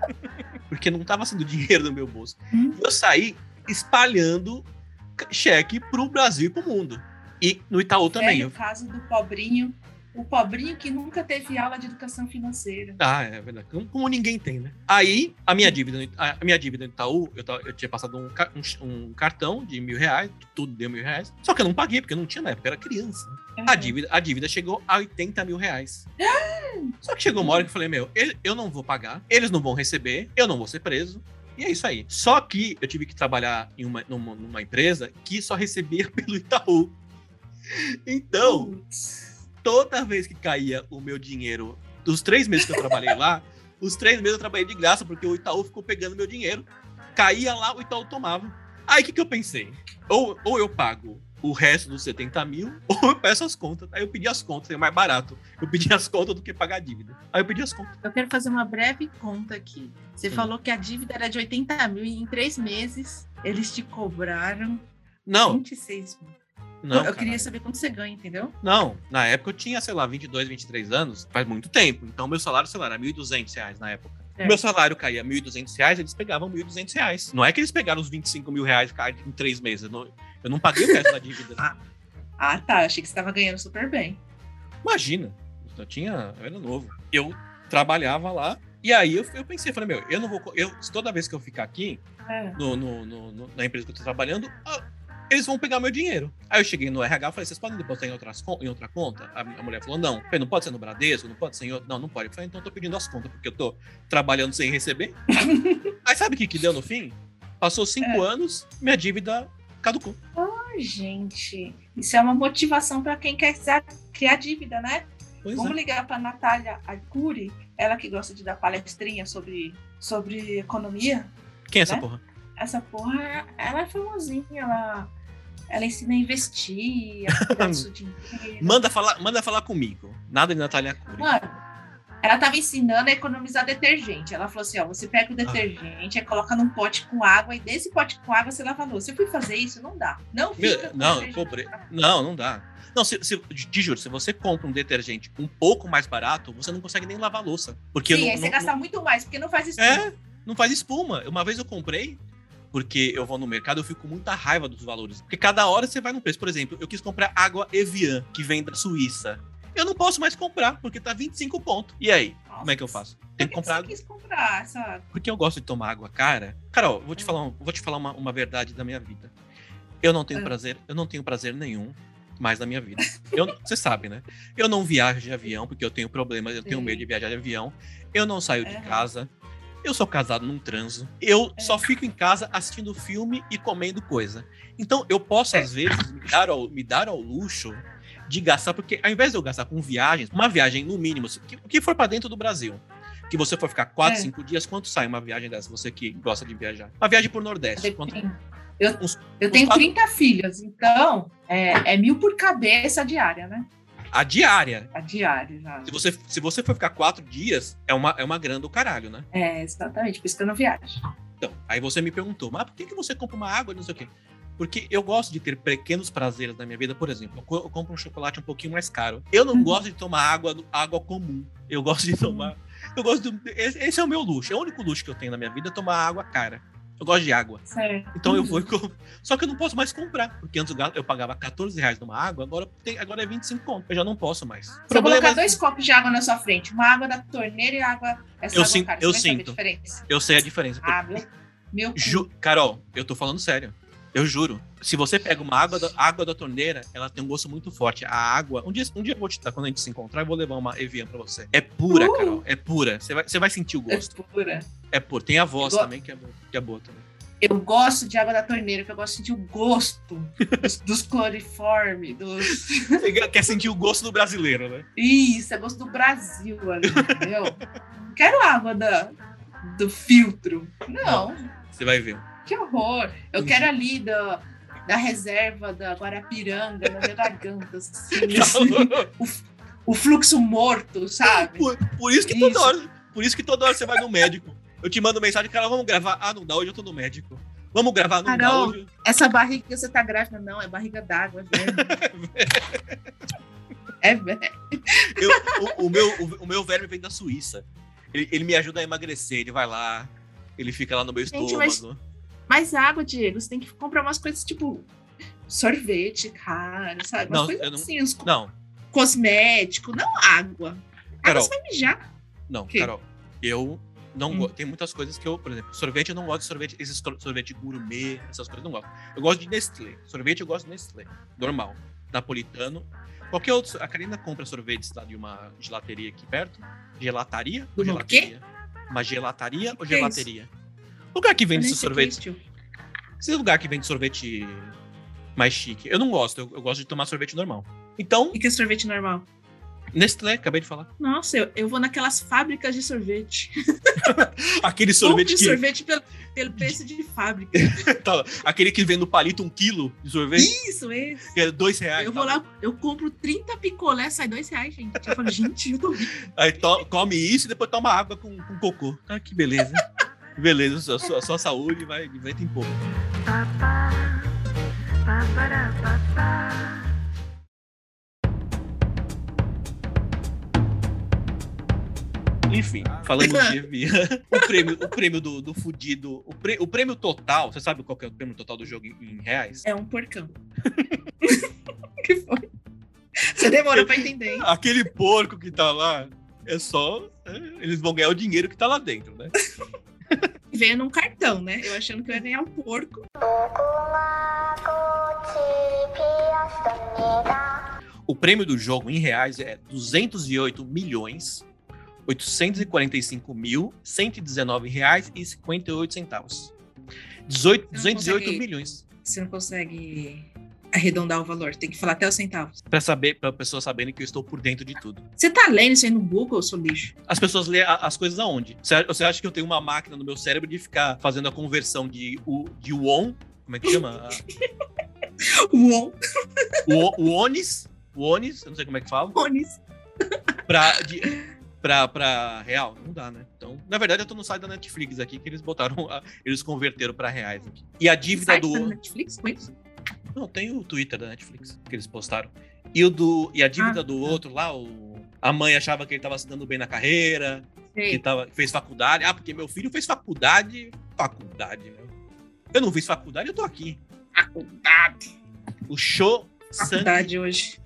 [0.69, 2.37] porque não estava sendo dinheiro no meu bolso.
[2.53, 2.73] Hum.
[2.83, 3.35] Eu saí
[3.67, 4.63] espalhando
[5.31, 7.01] cheque pro Brasil e pro mundo.
[7.41, 8.37] E no Itaú também.
[8.37, 8.51] Velho Eu...
[8.51, 9.73] caso do pobrinho,
[10.17, 12.95] o pobrinho que nunca teve aula de educação financeira.
[12.99, 13.67] Ah, é verdade.
[13.91, 14.71] Como, ninguém tem, né?
[14.87, 18.29] Aí, a minha dívida, no- a minha dívida no Itaú, eu, eu tinha passado um,
[18.83, 21.33] um um cartão de mil reais, tudo deu mil reais.
[21.43, 23.25] Só que eu não paguei, porque eu não tinha na época, eu era criança.
[23.67, 26.05] A dívida, a dívida chegou a 80 mil reais.
[27.01, 28.09] Só que chegou uma hora que eu falei, meu,
[28.43, 31.21] eu não vou pagar, eles não vão receber, eu não vou ser preso.
[31.57, 32.05] E é isso aí.
[32.07, 36.35] Só que eu tive que trabalhar em uma, numa, numa empresa que só recebia pelo
[36.37, 36.91] Itaú.
[38.05, 39.36] Então, Putz.
[39.67, 43.43] Toda vez que caía o meu dinheiro dos três meses que eu trabalhei lá,
[43.81, 46.65] os três meses eu trabalhei de graça, porque o Itaú ficou pegando meu dinheiro.
[47.13, 48.49] Caía lá, o Itaú tomava.
[48.87, 49.73] Aí o que, que eu pensei?
[50.07, 53.89] Ou, ou eu pago o resto dos 70 mil, ou eu peço as contas.
[53.91, 55.37] Aí eu pedi as contas, é mais barato.
[55.61, 57.13] Eu pedi as contas do que pagar a dívida.
[57.33, 57.93] Aí eu pedi as contas.
[58.01, 59.91] Eu quero fazer uma breve conta aqui.
[60.15, 60.31] Você Hum.
[60.31, 64.79] falou que a dívida era de 80 mil e em três meses eles te cobraram
[65.25, 66.31] Não, 26 mil.
[66.83, 66.97] Não.
[66.97, 67.17] eu caralho.
[67.17, 68.51] queria saber quanto você ganha, entendeu?
[68.63, 72.05] Não, na época eu tinha, sei lá, 22, 23 anos, faz muito tempo.
[72.05, 74.15] Então meu salário, sei lá, era 1.200 reais na época.
[74.37, 74.47] É.
[74.47, 77.33] Meu salário caía 1.200 reais, eles pegavam 1.200 reais.
[77.33, 78.93] Não é que eles pegaram os 25 mil reais
[79.25, 79.83] em três meses.
[79.85, 80.07] Eu não,
[80.43, 81.55] eu não paguei o resto da dívida.
[82.39, 82.85] Ah, tá.
[82.85, 84.15] Achei que você estava ganhando super bem.
[84.83, 85.33] Imagina,
[85.75, 86.87] eu tinha, eu era novo.
[87.11, 87.33] Eu
[87.67, 90.39] trabalhava lá, e aí eu, eu pensei, falei, meu, eu não vou.
[90.55, 92.51] Eu, toda vez que eu ficar aqui, É.
[92.51, 94.83] no, no- no- na empresa que eu tô trabalhando, ah,
[95.29, 96.33] eles vão pegar meu dinheiro.
[96.49, 99.29] Aí eu cheguei no RH e falei, vocês podem depositar em, outras, em outra conta?
[99.35, 100.15] A, a mulher falou, não.
[100.17, 101.87] Eu falei, não pode ser no Bradesco, não pode ser em outro.
[101.89, 102.29] Não, não pode.
[102.29, 103.75] Eu falei, então eu tô pedindo as contas, porque eu tô
[104.09, 105.13] trabalhando sem receber.
[106.05, 107.11] Aí sabe o que, que deu no fim?
[107.59, 108.27] Passou cinco É.
[108.27, 109.47] anos, minha dívida
[109.81, 110.15] caducou.
[110.35, 113.55] Ai, gente, isso é uma motivação para quem quer
[114.13, 115.05] criar- dívida, né?
[115.43, 115.75] Pois Vamos é.
[115.75, 121.25] ligar para Natália Arcuri, ela que gosta de dar palestrinha sobre, sobre economia.
[121.71, 122.01] Quem é essa né?
[122.01, 122.21] porra?
[122.55, 125.07] Essa porra, ela é famosinha, ela,
[125.69, 128.15] ela ensina a investir, a cuidar do seu dinheiro.
[128.61, 130.13] Manda falar, manda falar comigo.
[130.29, 131.17] Nada de Natália Cury.
[131.19, 131.49] Mano,
[132.23, 134.33] ela tava ensinando a economizar detergente.
[134.33, 135.45] Ela falou assim: ó, você pega o Ah.
[135.45, 138.85] detergente, aí coloca num pote com água, e desse pote com água você lava a
[138.85, 139.11] louça.
[139.11, 140.19] Eu fui fazer isso, não dá.
[140.33, 142.61] Não Meu, fica com não, pobre- na- Não, não dá.
[142.95, 146.71] Não, se, se, te juro, se você compra um detergente um pouco mais barato, você
[146.71, 147.77] não consegue nem lavar a louça.
[147.93, 149.79] Porque Sim, não, aí você não- gasta muito mais, porque não faz isso.
[149.79, 150.11] É,
[150.43, 151.23] não faz espuma.
[151.27, 152.17] Uma vez eu comprei,
[152.77, 155.21] porque eu vou no mercado, eu fico com muita raiva dos valores.
[155.21, 156.37] Porque cada hora você vai num preço.
[156.37, 159.39] Por exemplo, eu quis comprar água Evian, que vem da Suíça.
[159.73, 161.95] Eu não posso mais comprar, porque tá 25 pontos.
[161.99, 163.17] E aí, como é que eu faço?
[163.35, 165.01] Tem que comprar você quis comprar essa?
[165.11, 166.55] Porque eu gosto de tomar água cara.
[166.71, 169.31] Carol, vou te falar, um- vou te falar uma, uma verdade da minha vida.
[169.99, 170.43] Eu não tenho Ah.
[170.43, 171.91] prazer, eu não tenho prazer nenhum
[172.39, 173.01] mais na minha vida.
[173.65, 174.21] Você sabe, né?
[174.55, 176.83] Eu não viajo de avião porque eu tenho problemas, eu tenho Sim.
[176.85, 177.73] medo de viajar de avião.
[178.13, 179.27] Eu não saio de casa.
[179.87, 181.07] Eu sou casado num transo.
[181.21, 181.61] Eu É.
[181.61, 184.45] só fico em casa assistindo filme e comendo coisa.
[184.77, 185.61] Então eu posso, É.
[185.61, 187.73] às vezes, me dar, ao, me dar ao luxo
[188.27, 191.39] de gastar, porque ao invés de eu gastar com viagens, uma viagem no mínimo, se-
[191.39, 192.77] que, que for para dentro do Brasil,
[193.29, 194.21] que você for ficar quatro, É.
[194.21, 195.69] cinco dias, quanto sai uma viagem dessa?
[195.69, 196.91] Você que gosta de viajar.
[196.99, 197.89] Uma viagem por Nordeste.
[197.91, 198.13] Quanto?
[198.77, 203.47] Eu, Uns- eu uns tenho quatro- 30 filhos, então é, é mil por cabeça diária,
[203.47, 203.65] né?
[204.11, 204.89] A diária.
[204.93, 205.83] A diária, já.
[205.85, 209.09] Se você, se você for ficar quatro dias, é uma, é uma grana do caralho,
[209.09, 209.23] né?
[209.31, 211.01] É, exatamente, por isso que eu não viajo.
[211.37, 213.83] Então, aí você me perguntou, mas por que, que você compra uma água e não
[213.83, 214.07] sei o quê?
[214.57, 216.95] Porque eu gosto de ter pequenos prazeres na minha vida.
[216.95, 219.21] Por exemplo, eu co- eu compro um chocolate um pouquinho mais caro.
[219.31, 219.63] Eu não Uhum.
[219.63, 221.45] gosto de tomar água, água comum.
[221.69, 222.57] Eu gosto de tomar.
[222.95, 224.51] Eu gosto esse é o meu luxo.
[224.51, 226.59] É o único luxo que eu tenho na minha vida é tomar água cara.
[226.99, 227.59] Eu gosto de água.
[227.63, 228.09] Certo.
[228.15, 228.91] Então eu vou e compro.
[229.21, 230.39] Só que eu não posso mais comprar.
[230.39, 233.63] Porque antes eu ga- eu pagava 14 reais numa água, agora, tem, agora é 25
[233.63, 233.85] conto.
[233.89, 234.67] Eu já não posso mais.
[234.87, 237.81] Se eu colocar dois copos de água na sua frente, uma água da torneira e
[237.81, 238.17] água.
[238.41, 239.55] Essa Eu água sinto- cara, eu sinto.
[240.09, 240.81] Eu sei a diferença.
[240.83, 241.27] Ah, meu.
[241.71, 241.93] Meu.
[241.95, 243.73] Ju- Carol, eu tô falando sério.
[244.13, 244.59] Eu juro.
[244.81, 248.05] Se você pega uma água da, água da torneira, ela tem um gosto muito forte.
[248.05, 248.63] A água.
[248.65, 250.35] Um dia, um dia eu vou te dar, quando a gente se encontrar, eu vou
[250.35, 251.47] levar uma Evian pra você.
[251.51, 252.13] É pura, Uh!
[252.17, 252.43] Carol.
[252.45, 252.99] É pura.
[252.99, 254.23] Você vai, você vai sentir o É gosto.
[254.23, 254.59] pura.
[254.91, 255.23] É pura.
[255.23, 257.01] Tem a voz go- também, que é, boa- que é boa também.
[257.39, 260.15] Eu gosto de água da torneira, porque eu gosto de sentir o gosto
[260.61, 262.67] dos, dos cloriforme, dos.
[262.87, 264.83] Você quer sentir o gosto do brasileiro, né?
[264.97, 267.43] Isso, é gosto do Brasil ali, entendeu?
[267.43, 269.11] Não quero água da,
[269.77, 270.67] do filtro.
[270.87, 271.35] Não,
[271.71, 272.17] Você vai ver.
[272.45, 273.09] que horror.
[273.31, 274.41] Eu quero ali da,
[274.87, 278.69] da reserva da Guarapiranga, na minha garganta, assim, assim,
[279.85, 281.57] o fluxo morto, sabe?
[281.59, 282.51] por, por isso que Isso.
[282.51, 282.89] toda hora.
[283.13, 284.55] Por isso que toda hora você vai no médico.
[284.83, 286.17] Eu te mando mensagem, cara, vamos gravar.
[286.21, 287.39] Ah, não dá, hoje eu tô no médico.
[287.73, 288.69] Vamos gravar, não dá Carol.
[288.69, 288.87] hoje.
[289.05, 292.47] Essa barriga que você tá grávida, não, é barriga d'água, é.
[294.01, 294.49] É verme.
[295.15, 295.31] Eu-
[295.79, 297.65] o, o meu, o, o meu verme vem da Suíça.
[298.13, 299.39] Ele, ele me ajuda a emagrecer.
[299.39, 300.07] Ele vai lá,
[300.57, 301.57] ele fica lá no meu Gente, estômago.
[301.57, 301.81] Mas
[302.73, 304.83] água, Diego, você tem que comprar umas coisas tipo
[305.47, 307.25] sorvete, cara, sabe?
[307.31, 308.51] Umas Não, coisas não- assim, uns Não,
[308.91, 310.77] cosmético, não água.
[311.21, 311.41] Carol.
[311.41, 312.13] Água você vai mijar.
[312.49, 312.79] não, quê?
[312.79, 313.01] Carol.
[313.41, 313.79] Eu
[314.15, 314.37] não Hum.
[314.39, 314.53] gosto.
[314.55, 317.53] Tem muitas coisas que eu, por exemplo, sorvete eu não gosto de sorvete, esses sorvete
[317.53, 318.89] gourmet, essas coisas eu não gosto.
[319.15, 319.95] Eu gosto de Nestlé.
[320.05, 321.05] Sorvete eu gosto de Nestlé.
[321.37, 321.75] Normal.
[322.11, 322.85] Napolitano.
[323.29, 323.81] Qualquer outro.
[323.83, 326.59] A Karina compra sorvetes lá de uma gelateria aqui perto.
[326.99, 327.85] Gelataria ou quê?
[327.85, 328.41] gelataria?
[328.89, 329.97] Uma gelataria ou que é isso?
[329.97, 330.49] gelateria?
[331.17, 332.17] Lugar que vende esses sorvetes.
[332.17, 332.35] tio.
[333.19, 334.47] Esse lugar que vende sorvete
[335.35, 335.89] mais chique.
[335.89, 337.65] Eu não gosto, eu, eu gosto de tomar sorvete normal.
[337.97, 339.23] Então, E que é sorvete normal?
[339.93, 340.87] Nestlé, acabei de falar.
[340.99, 343.49] Nossa, eu, eu vou naquelas fábricas de sorvete.
[344.61, 345.45] Aquele sorvete Compre que.
[345.45, 346.01] sorvete pelo,
[346.35, 347.51] pelo preço de fábrica.
[348.03, 351.33] tá, aquele que vem no palito um quilo de sorvete, Isso, esse.
[351.33, 352.05] que é dois reais.
[352.05, 352.35] Eu vou tá?
[352.35, 354.93] lá, eu compro 30 picolé, sai dois reais, gente.
[355.07, 355.95] Eu falo, gente, eu tô.
[356.35, 358.95] Aí to- come isso e depois toma água com, com cocô.
[359.07, 359.73] Ah, que beleza.
[360.37, 362.69] Beleza, a sua, a sua saúde vai de vento em pouco.
[372.51, 373.91] Enfim, falando de Evian,
[374.31, 377.97] o prêmio, o prêmio do, do fudido, o, prê- o prêmio total, você sabe qual
[378.01, 379.63] é o prêmio total do jogo em, em reais?
[379.65, 380.29] É um porcão.
[382.05, 382.49] que foi?
[383.35, 384.39] Você demorou pra entender, hein?
[384.43, 386.07] Aquele porco que tá lá,
[386.45, 387.09] é só.
[387.25, 389.29] é, eles vão ganhar o dinheiro que tá lá dentro, né?
[390.53, 391.61] Veio num cartão, né?
[391.63, 393.03] Eu achando que eu ia ganhar um porco.
[398.05, 401.45] O prêmio do jogo em reais é 208 milhões
[402.07, 406.53] 845 mil 119 reais e 58 centavos.
[407.27, 408.87] 18, 208 consegue- milhões.
[409.03, 410.25] Você não consegue
[410.73, 412.61] arredondar o valor, tem que falar até os centavos.
[412.69, 415.01] Pra saber, para pessoas saberem que eu estou por dentro de tudo.
[415.15, 416.93] Você tá lendo isso aí no Google, seu lixo?
[417.07, 418.57] As pessoas lêem as coisas aonde?
[418.61, 421.87] Você acha que eu tenho uma máquina no meu cérebro de ficar fazendo a conversão
[421.87, 422.19] de,
[422.59, 423.13] de won,
[423.45, 424.09] como é que chama?
[425.53, 425.91] Uon.
[426.69, 429.59] O, o onis, o onis, eu não sei como é que fala, Onis.
[430.45, 430.99] pra, de,
[431.61, 432.75] pra, pra real.
[432.85, 433.25] Não dá, né?
[433.37, 436.43] Então, na verdade, eu tô no site da Netflix aqui, que eles botaram, a- eles
[436.43, 437.63] converteram pra reais aqui.
[437.79, 438.51] E a dívida do...
[438.51, 439.53] da Netflix com isso?
[440.15, 442.29] Não, tem o Twitter da Netflix que eles postaram.
[442.73, 444.07] E, o do, e a dívida Ah, do tá.
[444.09, 447.81] outro lá, o, a mãe achava que ele tava se dando bem na carreira, que
[447.81, 447.99] Sei.
[447.99, 449.03] tava, fez faculdade.
[449.03, 450.71] Ah, porque meu filho fez faculdade.
[450.97, 451.87] Faculdade, meu.
[452.53, 453.77] Eu não fiz faculdade, eu tô aqui.
[454.15, 455.15] Faculdade.
[455.69, 457.59] O show sangue, Faculdade hoje.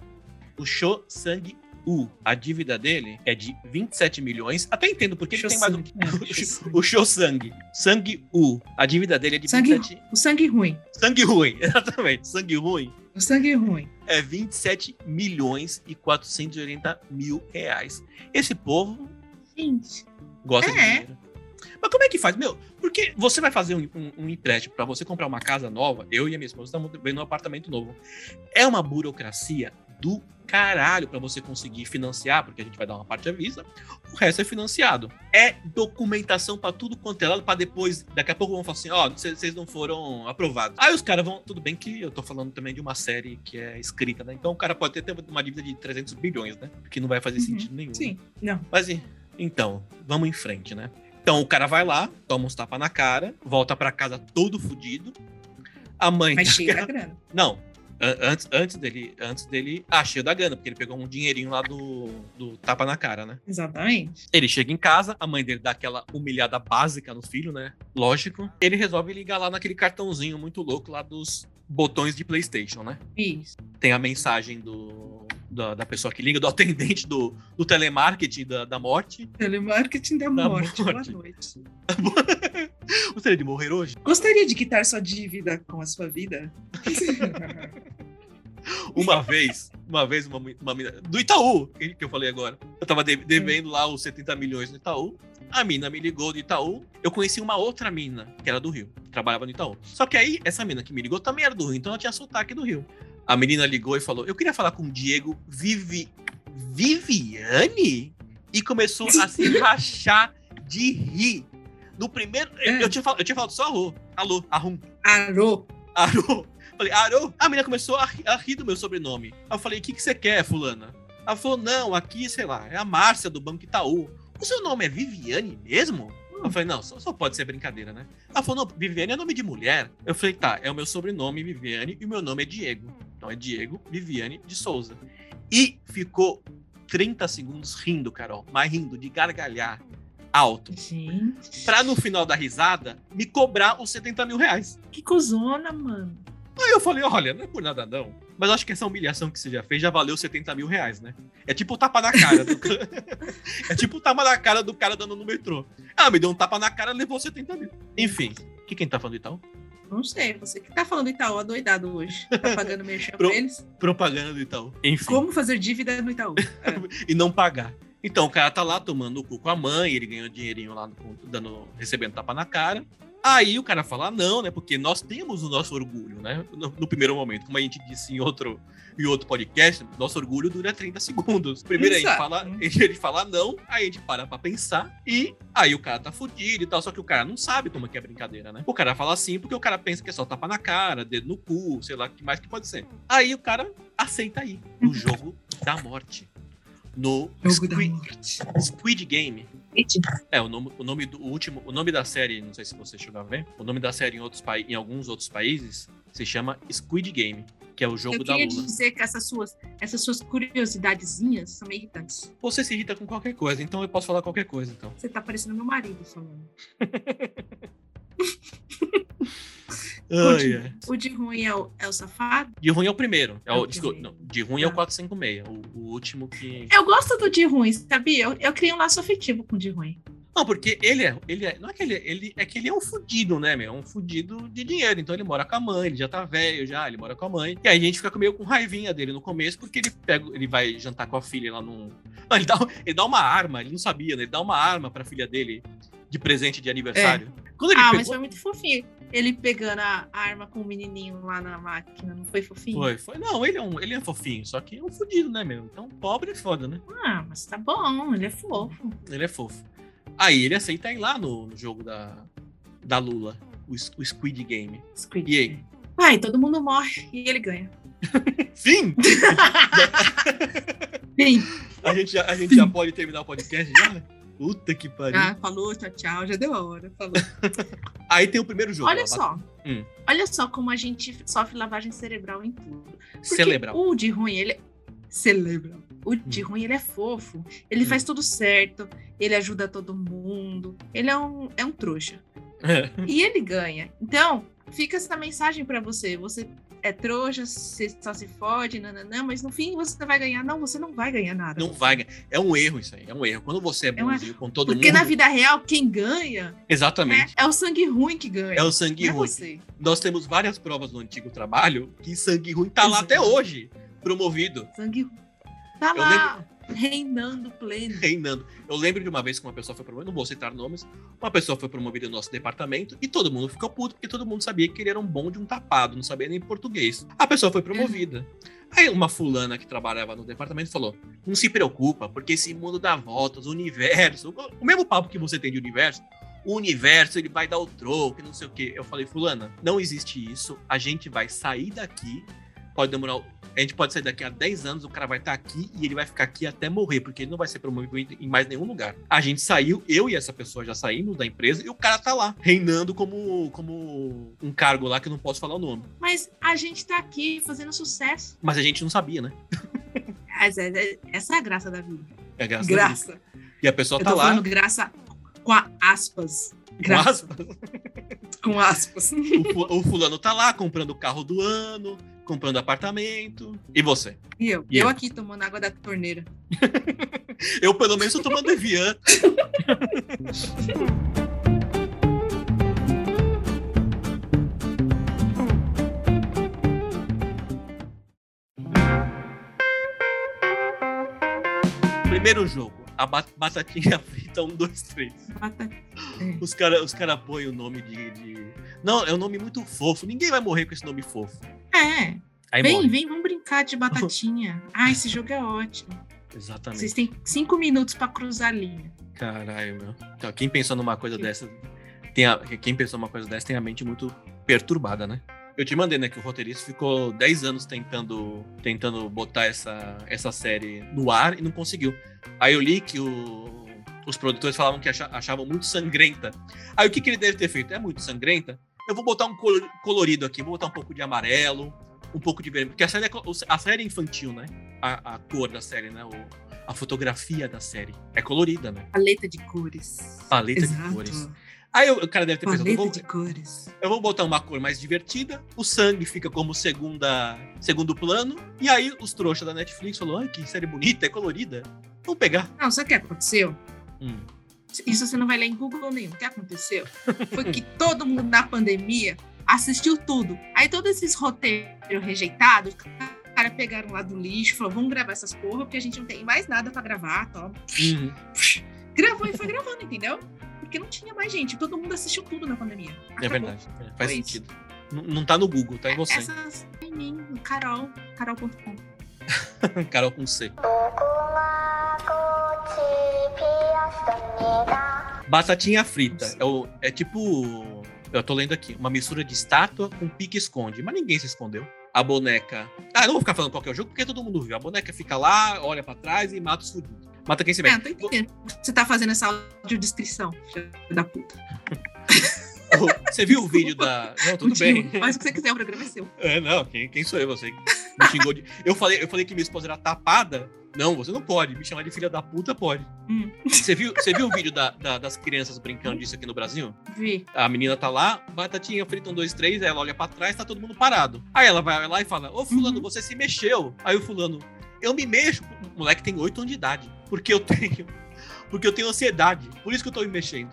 [0.58, 4.68] o show sangue U, a dívida dele é de 27 milhões.
[4.72, 5.92] Até entendo, porque ele tem mais do que.
[5.92, 7.54] É, o Show Sangue.
[7.74, 10.02] Sangue U, a dívida dele é de Sangue- 27.
[10.12, 10.78] O sangue ruim.
[10.94, 12.28] Sangue ruim, exatamente.
[12.28, 13.90] Sangue ruim O sangue ruim.
[14.08, 18.04] é 27 milhões e 480 mil reais.
[18.34, 19.10] Esse povo
[19.58, 20.06] Gente.
[20.46, 20.84] gosta de É.
[20.92, 21.18] dinheiro.
[21.82, 22.36] Mas como é que faz?
[22.36, 26.08] Meu, porque você vai fazer um, um- um empréstimo pra você comprar uma casa nova,
[26.12, 27.96] eu e a minha esposa estamos vendo um apartamento novo.
[28.54, 33.06] É uma burocracia do caralho pra você conseguir financiar, porque a gente vai dar uma
[33.06, 33.66] parte à vista,
[34.12, 35.10] o resto é financiado.
[35.34, 38.90] É documentação pra tudo quanto é lado, pra depois, daqui a pouco vão falar assim,
[38.90, 40.78] ó, vocês vocês não foram aprovados.
[40.78, 43.58] Aí os caras vão, tudo bem que eu tô falando também de uma série que
[43.58, 44.34] é escrita, né?
[44.34, 46.70] Então o cara pode ter uma dívida de 300 bilhões, né?
[46.90, 47.46] Que não vai fazer Uhum.
[47.46, 47.90] sentido nenhum.
[47.92, 47.96] né?
[47.96, 48.18] Sim.
[48.42, 48.60] Não.
[48.70, 48.88] Mas
[49.40, 50.92] então, vamos em frente, né?
[51.24, 55.14] Então o cara vai lá, toma uns tapas na cara, volta pra casa todo fudido.
[55.98, 56.36] A mãe.
[56.36, 57.16] Mas tá- cheio da grana.
[57.34, 57.58] Não.
[58.02, 59.14] An- Antes, antes dele.
[59.22, 59.86] Antes dele.
[59.90, 63.26] Ah, cheio da grana, porque ele pegou um dinheirinho lá do, do tapa na cara,
[63.26, 63.40] né?
[63.48, 64.26] Exatamente.
[64.34, 67.74] Ele chega em casa, a mãe dele dá aquela humilhada básica no filho, né?
[67.96, 68.50] Lógico.
[68.60, 72.98] Ele resolve ligar lá naquele cartãozinho muito louco lá dos botões de PlayStation, né?
[73.16, 73.56] Isso.
[73.80, 78.66] Tem a mensagem do, da, da pessoa que liga, do atendente do, do telemarketing da,
[78.66, 79.26] da morte.
[79.38, 80.82] Telemarketing da Da morte.
[80.84, 81.12] morte.
[81.12, 81.62] Boa noite.
[83.14, 83.96] Gostaria de morrer hoje?
[84.04, 86.52] Gostaria de quitar sua dívida com a sua vida?
[88.96, 90.92] Uma vez, uma vez, uma, uma mina.
[90.92, 92.58] Do Itaú, que eu falei agora.
[92.80, 95.18] Eu tava de- devendo lá os 70 milhões no Itaú.
[95.52, 96.86] A mina me ligou do Itaú.
[97.04, 99.76] Eu conheci uma outra mina, que era do Rio, que trabalhava no Itaú.
[99.82, 102.12] Só que aí, essa mina que me ligou também era do Rio, então ela tinha
[102.12, 102.86] sotaque do Rio.
[103.28, 106.08] A menina ligou e falou: Eu queria falar com o Diego Vivi...
[106.74, 108.14] Viviane?
[108.54, 110.34] E começou a se rachar
[110.68, 111.46] de rir.
[111.98, 112.52] No primeiro.
[112.60, 112.84] É.
[112.84, 113.94] Eu, tinha falado, eu tinha falado só alô.
[114.16, 114.78] Alô, arrum.
[115.04, 115.66] Arô.
[115.96, 116.46] Arô.
[116.82, 117.32] Falei, Arô?
[117.38, 119.32] A menina começou a, a rir do meu sobrenome.
[119.48, 120.92] Aí eu falei, o que, que você quer, fulana?
[121.28, 124.10] Ela falou, não, aqui, sei lá, é a Márcia do Banco Itaú.
[124.40, 126.12] O seu nome é Viviane mesmo?
[126.44, 128.08] Eu falei, não, só, só pode ser brincadeira, né?
[128.34, 129.92] Ela falou, não, Viviane é nome de mulher.
[130.04, 132.92] Eu falei, tá, é o meu sobrenome, Viviane, e o meu nome é Diego.
[133.16, 134.98] Então é Diego Viviane de Souza.
[135.52, 136.44] E ficou
[136.88, 139.80] 30 segundos rindo, Carol, mas rindo de gargalhar
[140.34, 140.74] alto.
[140.76, 141.64] Gente.
[141.64, 144.80] Pra no final da risada, me cobrar os 70 mil reais.
[144.92, 146.31] Que cuzona, mano.
[146.60, 148.14] Aí eu falei, olha, não é por nada não.
[148.38, 151.14] Mas acho que essa humilhação que você já fez já valeu 70 mil reais, né?
[151.46, 152.44] É tipo o tapa na cara.
[152.44, 152.54] Do...
[153.70, 155.66] é tipo o tapa na cara do cara dando no metrô.
[155.98, 157.70] Ela me deu um tapa na cara levou 70 mil.
[157.98, 158.34] Enfim,
[158.64, 159.40] o que quem tá falando de tal?
[159.90, 162.26] Não sei, você que tá falando Itaú adoidado hoje.
[162.30, 163.66] Tá pagando merchan Pro- pra eles?
[163.78, 164.74] Propaganda e tal.
[164.82, 166.36] Enfim, Como fazer dívida no Itaú?
[167.08, 167.74] e não pagar.
[168.02, 170.88] Então o cara tá lá tomando o cu com a mãe, ele ganhou dinheirinho lá,
[170.88, 172.86] no, dando, recebendo tapa na cara.
[173.24, 174.50] Aí o cara fala, não, né?
[174.50, 176.44] Porque nós temos o nosso orgulho, né?
[176.52, 177.46] No, no primeiro momento.
[177.46, 178.60] Como a gente disse em outro,
[178.98, 181.62] em outro podcast, nosso orgulho dura 30 segundos.
[181.64, 185.76] Primeiro a gente fala, ele fala não, aí a gente para pra pensar, e aí
[185.76, 186.82] o cara tá fudido e tal.
[186.82, 188.64] Só que o cara não sabe como é que é brincadeira, né?
[188.66, 191.28] O cara fala assim porque o cara pensa que é só tapa na cara, dedo
[191.28, 192.86] no cu, sei lá o que mais que pode ser.
[193.08, 196.30] Aí o cara aceita aí, no jogo da morte.
[196.96, 197.74] No Squid.
[198.60, 199.48] Squid Game.
[200.32, 202.76] É, o nome, o nome do o último, o nome da série, não sei se
[202.76, 206.26] você chegou a ver, o nome da série em, outros em alguns outros países se
[206.26, 208.64] chama Squid Game, que é o jogo Eu da queria Lula.
[208.64, 212.34] dizer que essas suas, essas suas curiosidadezinhas são meio irritantes.
[212.42, 214.92] Você se irrita com qualquer coisa, então eu posso falar qualquer coisa, então.
[214.98, 216.50] Você tá parecendo meu marido falando.
[220.12, 220.74] Ai, ai.
[220.88, 222.52] O de ruim é o, é o safado?
[222.60, 223.42] De ruim é o primeiro.
[223.46, 224.76] É É o, o desculpa, não, de ruim é o Tá.
[224.76, 226.68] 456, o, o último que.
[226.72, 228.26] Eu gosto do de ruim, sabia?
[228.26, 229.98] Eu, eu criei um laço afetivo com o de ruim.
[230.34, 231.58] Não, porque ele é, ele é.
[231.60, 233.74] Não é que ele, é- ele é que ele é um fudido, né, meu?
[233.74, 234.98] É um fudido de dinheiro.
[234.98, 237.30] Então ele mora com a mãe, ele já tá velho já, ele mora com a
[237.30, 237.58] mãe.
[237.62, 240.48] E aí a gente fica meio com raivinha dele no começo, porque ele pega, ele
[240.48, 241.90] vai jantar com a filha lá num.
[242.30, 244.24] Não, ele dá, ele dá uma arma, ele não sabia, né?
[244.24, 245.62] Ele dá uma arma pra filha dele
[246.10, 247.32] de presente de aniversário.
[247.58, 247.98] Quando ele Ah, pegou.
[247.98, 248.86] mas foi muito fofinho.
[249.12, 252.78] Ele pegando a arma com o menininho lá na máquina, não foi fofinho?
[252.78, 253.18] Foi, foi.
[253.18, 255.66] Não, ele é, um, ele é fofinho, só que é um fudido, né, meu?
[255.66, 256.82] Então, pobre é foda, né?
[257.04, 258.90] Ah, mas tá bom, ele é fofo.
[259.10, 259.64] Ele é fofo.
[260.18, 262.16] Aí ele aceita ir lá no, no jogo da,
[262.84, 264.82] da Lula, o, o Squid Game.
[264.96, 265.32] Squid.
[265.32, 265.60] E aí?
[265.98, 267.70] Ai, todo mundo morre e ele ganha.
[268.56, 268.96] Fim!
[271.20, 271.44] Sim.
[271.84, 274.04] A gente, já, a gente já pode terminar o podcast já, né?
[274.38, 275.20] Puta que pariu.
[275.20, 276.92] Ah, falou, tchau, tchau, já deu a hora.
[276.98, 277.14] Falou.
[278.10, 278.90] Aí tem o primeiro jogo.
[278.90, 279.38] Olha só.
[279.66, 279.84] Hum.
[280.08, 282.98] Olha só como a gente sofre lavagem cerebral em tudo.
[283.12, 283.78] Porque Celebral.
[283.78, 284.60] O de ruim, ele.
[285.10, 285.80] Cerebral.
[286.04, 286.48] O de Hum.
[286.50, 287.44] ruim, ele é fofo.
[287.70, 287.88] Ele Hum.
[287.88, 288.90] faz tudo certo.
[289.20, 290.76] Ele ajuda todo mundo.
[290.94, 292.20] Ele é um, é um trouxa.
[293.08, 293.92] E ele ganha.
[294.02, 296.18] Então, fica essa mensagem pra você.
[296.18, 296.48] Você
[296.82, 300.44] é trouxa, você só se fode, nananã, mas no fim você vai ganhar.
[300.44, 301.60] Não, você não vai ganhar nada.
[301.60, 302.10] Não vai ganhar.
[302.30, 303.42] É um erro isso aí, é um erro.
[303.44, 304.98] Quando você é bonzinho é com todo Porque mundo...
[304.98, 306.56] na vida real, quem ganha...
[306.68, 307.28] Exatamente.
[307.28, 308.60] Né, é o sangue ruim que ganha.
[308.60, 309.28] É o sangue ruim.
[309.28, 309.60] Você.
[309.80, 313.70] Nós temos várias provas no antigo trabalho que sangue ruim tá lá até hoje,
[314.02, 314.68] promovido.
[314.76, 315.18] Sangue ruim.
[315.80, 316.10] Tá Eu lá.
[316.10, 318.00] Lembro Reinando pleno.
[318.00, 318.46] Reinando.
[318.68, 320.88] Eu lembro de uma vez que uma pessoa foi promovida, não vou citar nomes,
[321.22, 324.44] uma pessoa foi promovida no nosso departamento e todo mundo ficou puto porque todo mundo
[324.44, 327.06] sabia que ele era um bom de um tapado, não sabia nem português.
[327.18, 328.20] A pessoa foi promovida.
[328.20, 328.52] Uhum.
[328.72, 332.96] Aí uma fulana que trabalhava no departamento falou: Não se preocupa, porque esse mundo dá
[332.96, 336.02] voltas, o universo, o mesmo papo que você tem de universo,
[336.44, 338.74] o universo ele vai dar o troco, não sei o quê.
[338.76, 340.58] Eu falei, fulana, não existe isso.
[340.68, 342.24] A gente vai sair daqui.
[342.74, 343.22] Pode demorar
[343.56, 345.86] a gente pode sair daqui a 10 anos, o cara vai estar tá aqui e
[345.86, 348.64] ele vai ficar aqui até morrer, porque ele não vai ser promovido em mais nenhum
[348.64, 348.96] lugar.
[349.10, 352.14] A gente saiu, eu e essa pessoa já saímos da empresa e o cara tá
[352.14, 355.84] lá, reinando como, como um cargo lá que eu não posso falar o nome.
[356.00, 358.38] Mas a gente tá aqui fazendo sucesso.
[358.42, 359.34] Mas a gente não sabia, né?
[360.40, 362.06] essa, é, essa é a graça da vida.
[362.38, 362.70] É a graça.
[362.70, 363.22] graça.
[363.62, 364.40] E a pessoa eu tá lá.
[364.40, 364.92] graça
[365.44, 366.56] com aspas.
[366.80, 367.28] Graça.
[367.28, 367.48] Com aspas.
[368.42, 369.12] com aspas.
[369.12, 373.58] O, o fulano tá lá comprando o carro do ano, comprando apartamento.
[373.74, 374.18] E você?
[374.40, 374.66] E eu?
[374.70, 376.24] E eu, eu aqui tomando água da torneira.
[377.62, 378.96] eu, pelo menos, tô tomando Evian.
[392.10, 395.14] Primeiro jogo, a batatinha frita 1, 2, 3.
[396.40, 398.48] Os caras os cara põem o nome de, de,
[398.84, 400.06] Não, é um nome muito fofo.
[400.06, 401.40] Ninguém vai morrer com esse nome fofo.
[401.74, 402.16] É.
[402.52, 402.90] Aí vem, morre.
[402.90, 404.62] vem, vamos brincar de batatinha.
[404.74, 405.98] ah, esse jogo é ótimo.
[406.36, 406.80] Exatamente.
[406.80, 408.92] Vocês têm cinco minutos para cruzar a linha.
[409.16, 409.96] Caralho, meu.
[410.18, 411.50] Então, quem pensou numa coisa dessa.
[412.14, 414.14] Tem a, quem pensou numa coisa dessa tem a mente muito
[414.46, 415.22] perturbada, né?
[415.58, 420.32] Eu te mandei, né, que o roteirista ficou 10 anos tentando, tentando botar essa, essa
[420.32, 421.94] série no ar e não conseguiu.
[422.40, 423.61] Aí eu li que o,
[424.06, 426.32] os produtores falavam que achavam muito sangrenta.
[426.76, 427.74] Aí o que, que ele deve ter feito?
[427.74, 428.60] É muito sangrenta?
[428.88, 429.36] Eu vou botar um
[429.84, 431.74] colorido aqui, vou botar um pouco de amarelo,
[432.14, 432.72] um pouco de vermelho.
[432.72, 433.10] Porque a série é,
[433.48, 434.46] a série é infantil, né?
[434.82, 436.04] A, a cor da série, né?
[436.04, 436.12] O,
[436.68, 438.86] a fotografia da série é colorida, né?
[438.92, 440.20] Paleta de cores.
[440.30, 440.90] Paleta Exato.
[440.90, 441.30] de cores.
[441.74, 443.74] Aí o cara deve ter pensado, eu vou, de cores.
[443.82, 448.68] eu vou botar uma cor mais divertida, o sangue fica como segunda, segundo plano, e
[448.68, 451.64] aí os trouxas da Netflix falaram, ai, que série bonita, é colorida,
[452.04, 452.50] vamos pegar.
[452.60, 453.56] Não, sabe o que aconteceu?
[454.02, 454.18] Hum.
[454.88, 456.12] Isso você não vai ler em Google nenhum.
[456.12, 456.86] O que aconteceu?
[457.34, 460.40] Foi que todo mundo na pandemia assistiu tudo.
[460.56, 465.34] Aí todos esses roteiros rejeitados, os caras pegaram lá do lixo, falaram, vamos gravar essas
[465.34, 467.52] porra, porque a gente não tem mais nada para gravar, toma.
[467.80, 468.14] Uhum.
[468.96, 470.20] Gravou e foi gravando, entendeu?
[470.72, 471.58] porque não tinha mais gente.
[471.58, 472.92] Todo mundo assistiu tudo na pandemia.
[472.92, 473.26] É Acabou.
[473.26, 473.68] É verdade.
[473.80, 474.56] É, faz Foi sentido.
[474.92, 476.14] Não, não tá no Google, tá em você.
[476.14, 478.76] Essas em mim, Carol, carol.com.
[479.92, 480.52] Carol com C.
[485.28, 486.36] Batatinha frita.
[486.40, 487.84] É, o, é tipo.
[488.12, 488.76] Eu tô lendo aqui.
[488.80, 490.84] Uma mistura de estátua com pique-esconde.
[490.84, 491.66] Mas ninguém se escondeu.
[491.94, 492.70] A boneca.
[492.94, 494.56] Ah, eu não vou ficar falando qual é o jogo, porque todo mundo viu.
[494.56, 497.08] A boneca fica lá, olha para trás e mata os fudidos.
[497.28, 497.76] Mata quem se mete.
[497.76, 498.34] É, tô entendendo.
[498.62, 499.28] Você tá fazendo essa
[499.64, 501.36] audiodescrição, filho da puta.
[503.12, 504.16] Você viu o vídeo da.
[504.26, 504.90] Não, tudo bem.
[504.92, 506.08] Faz o que você quiser, o programa é seu.
[506.20, 507.28] É, não, quem, quem sou eu?
[507.28, 507.54] Você
[508.02, 508.44] me xingou de.
[508.66, 510.50] Eu falei, eu falei que minha esposa era tapada.
[510.76, 511.56] Não, você não pode.
[511.56, 512.86] Me chamar de filha da puta, pode.
[513.10, 513.30] Hum.
[513.46, 516.74] Você, viu, você viu o vídeo da, da, das crianças brincando disso aqui no Brasil?
[516.98, 517.26] Vi.
[517.36, 520.46] A menina tá lá, batatinha frita um, dois, três, aí ela olha pra trás, tá
[520.46, 521.22] todo mundo parado.
[521.34, 522.84] Aí ela vai lá e fala: Ô, Fulano, uhum.
[522.84, 523.76] você se mexeu.
[523.84, 524.40] Aí o Fulano,
[524.82, 525.44] eu me mexo.
[525.76, 526.90] O moleque tem oito anos de idade.
[527.10, 527.86] Porque eu tenho.
[528.50, 529.50] Porque eu tenho ansiedade.
[529.64, 530.50] Por isso que eu tô me mexendo.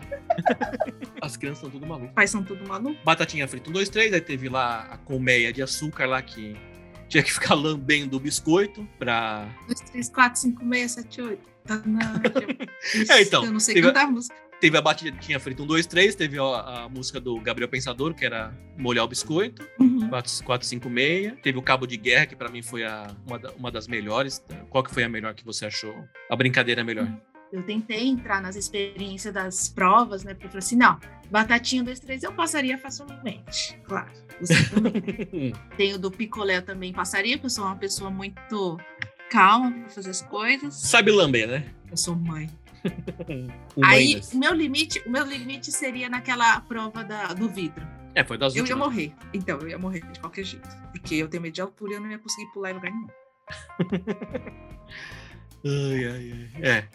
[1.21, 2.13] As crianças são tudo malucas.
[2.13, 2.97] Pais são tudo malucos.
[3.03, 4.13] Batatinha frita, um, dois, três.
[4.13, 6.55] Aí teve lá a colmeia de açúcar lá que
[7.09, 9.49] tinha que ficar lambendo o biscoito pra.
[9.67, 11.49] 2, 3, 4, 5, 6, 7, 8.
[13.09, 13.43] é, então.
[13.43, 14.35] Eu não sei cantar a música.
[14.59, 16.15] Teve a batida, tinha frito um, dois, três.
[16.15, 19.65] Teve a, a, música do Gabriel Pensador, que era molhar o biscoito.
[19.79, 20.09] Uhum.
[20.09, 21.33] 4, 4, 5, 6.
[21.41, 24.43] Teve o Cabo de Guerra, que para mim foi a, uma, da, uma das melhores.
[24.69, 25.95] Qual que foi a melhor que você achou?
[26.29, 27.05] A brincadeira melhor?
[27.05, 27.21] Uhum.
[27.51, 30.33] Eu tentei entrar nas experiências das provas, né?
[30.33, 30.99] Porque eu falei assim, não,
[31.31, 33.79] batatinha 2, 3 eu passaria facilmente.
[33.83, 34.11] Claro.
[34.39, 35.53] Você também.
[35.75, 38.77] Tem o do picolé também passaria, porque eu sou uma pessoa muito
[39.29, 40.75] calma para fazer as coisas.
[40.75, 41.65] Sabe lamber, né?
[41.89, 42.49] Eu sou mãe.
[43.83, 47.85] Aí, o meu limite, o meu limite seria naquela prova da, do vidro.
[48.15, 48.69] É, foi das Eu últimas.
[48.79, 49.13] ia morrer.
[49.33, 50.67] Então, eu ia morrer de qualquer jeito.
[50.91, 53.07] Porque eu tenho medo de altura e eu não ia conseguir pular em lugar nenhum.
[55.65, 56.61] ai, ai, ai.
[56.63, 56.87] É.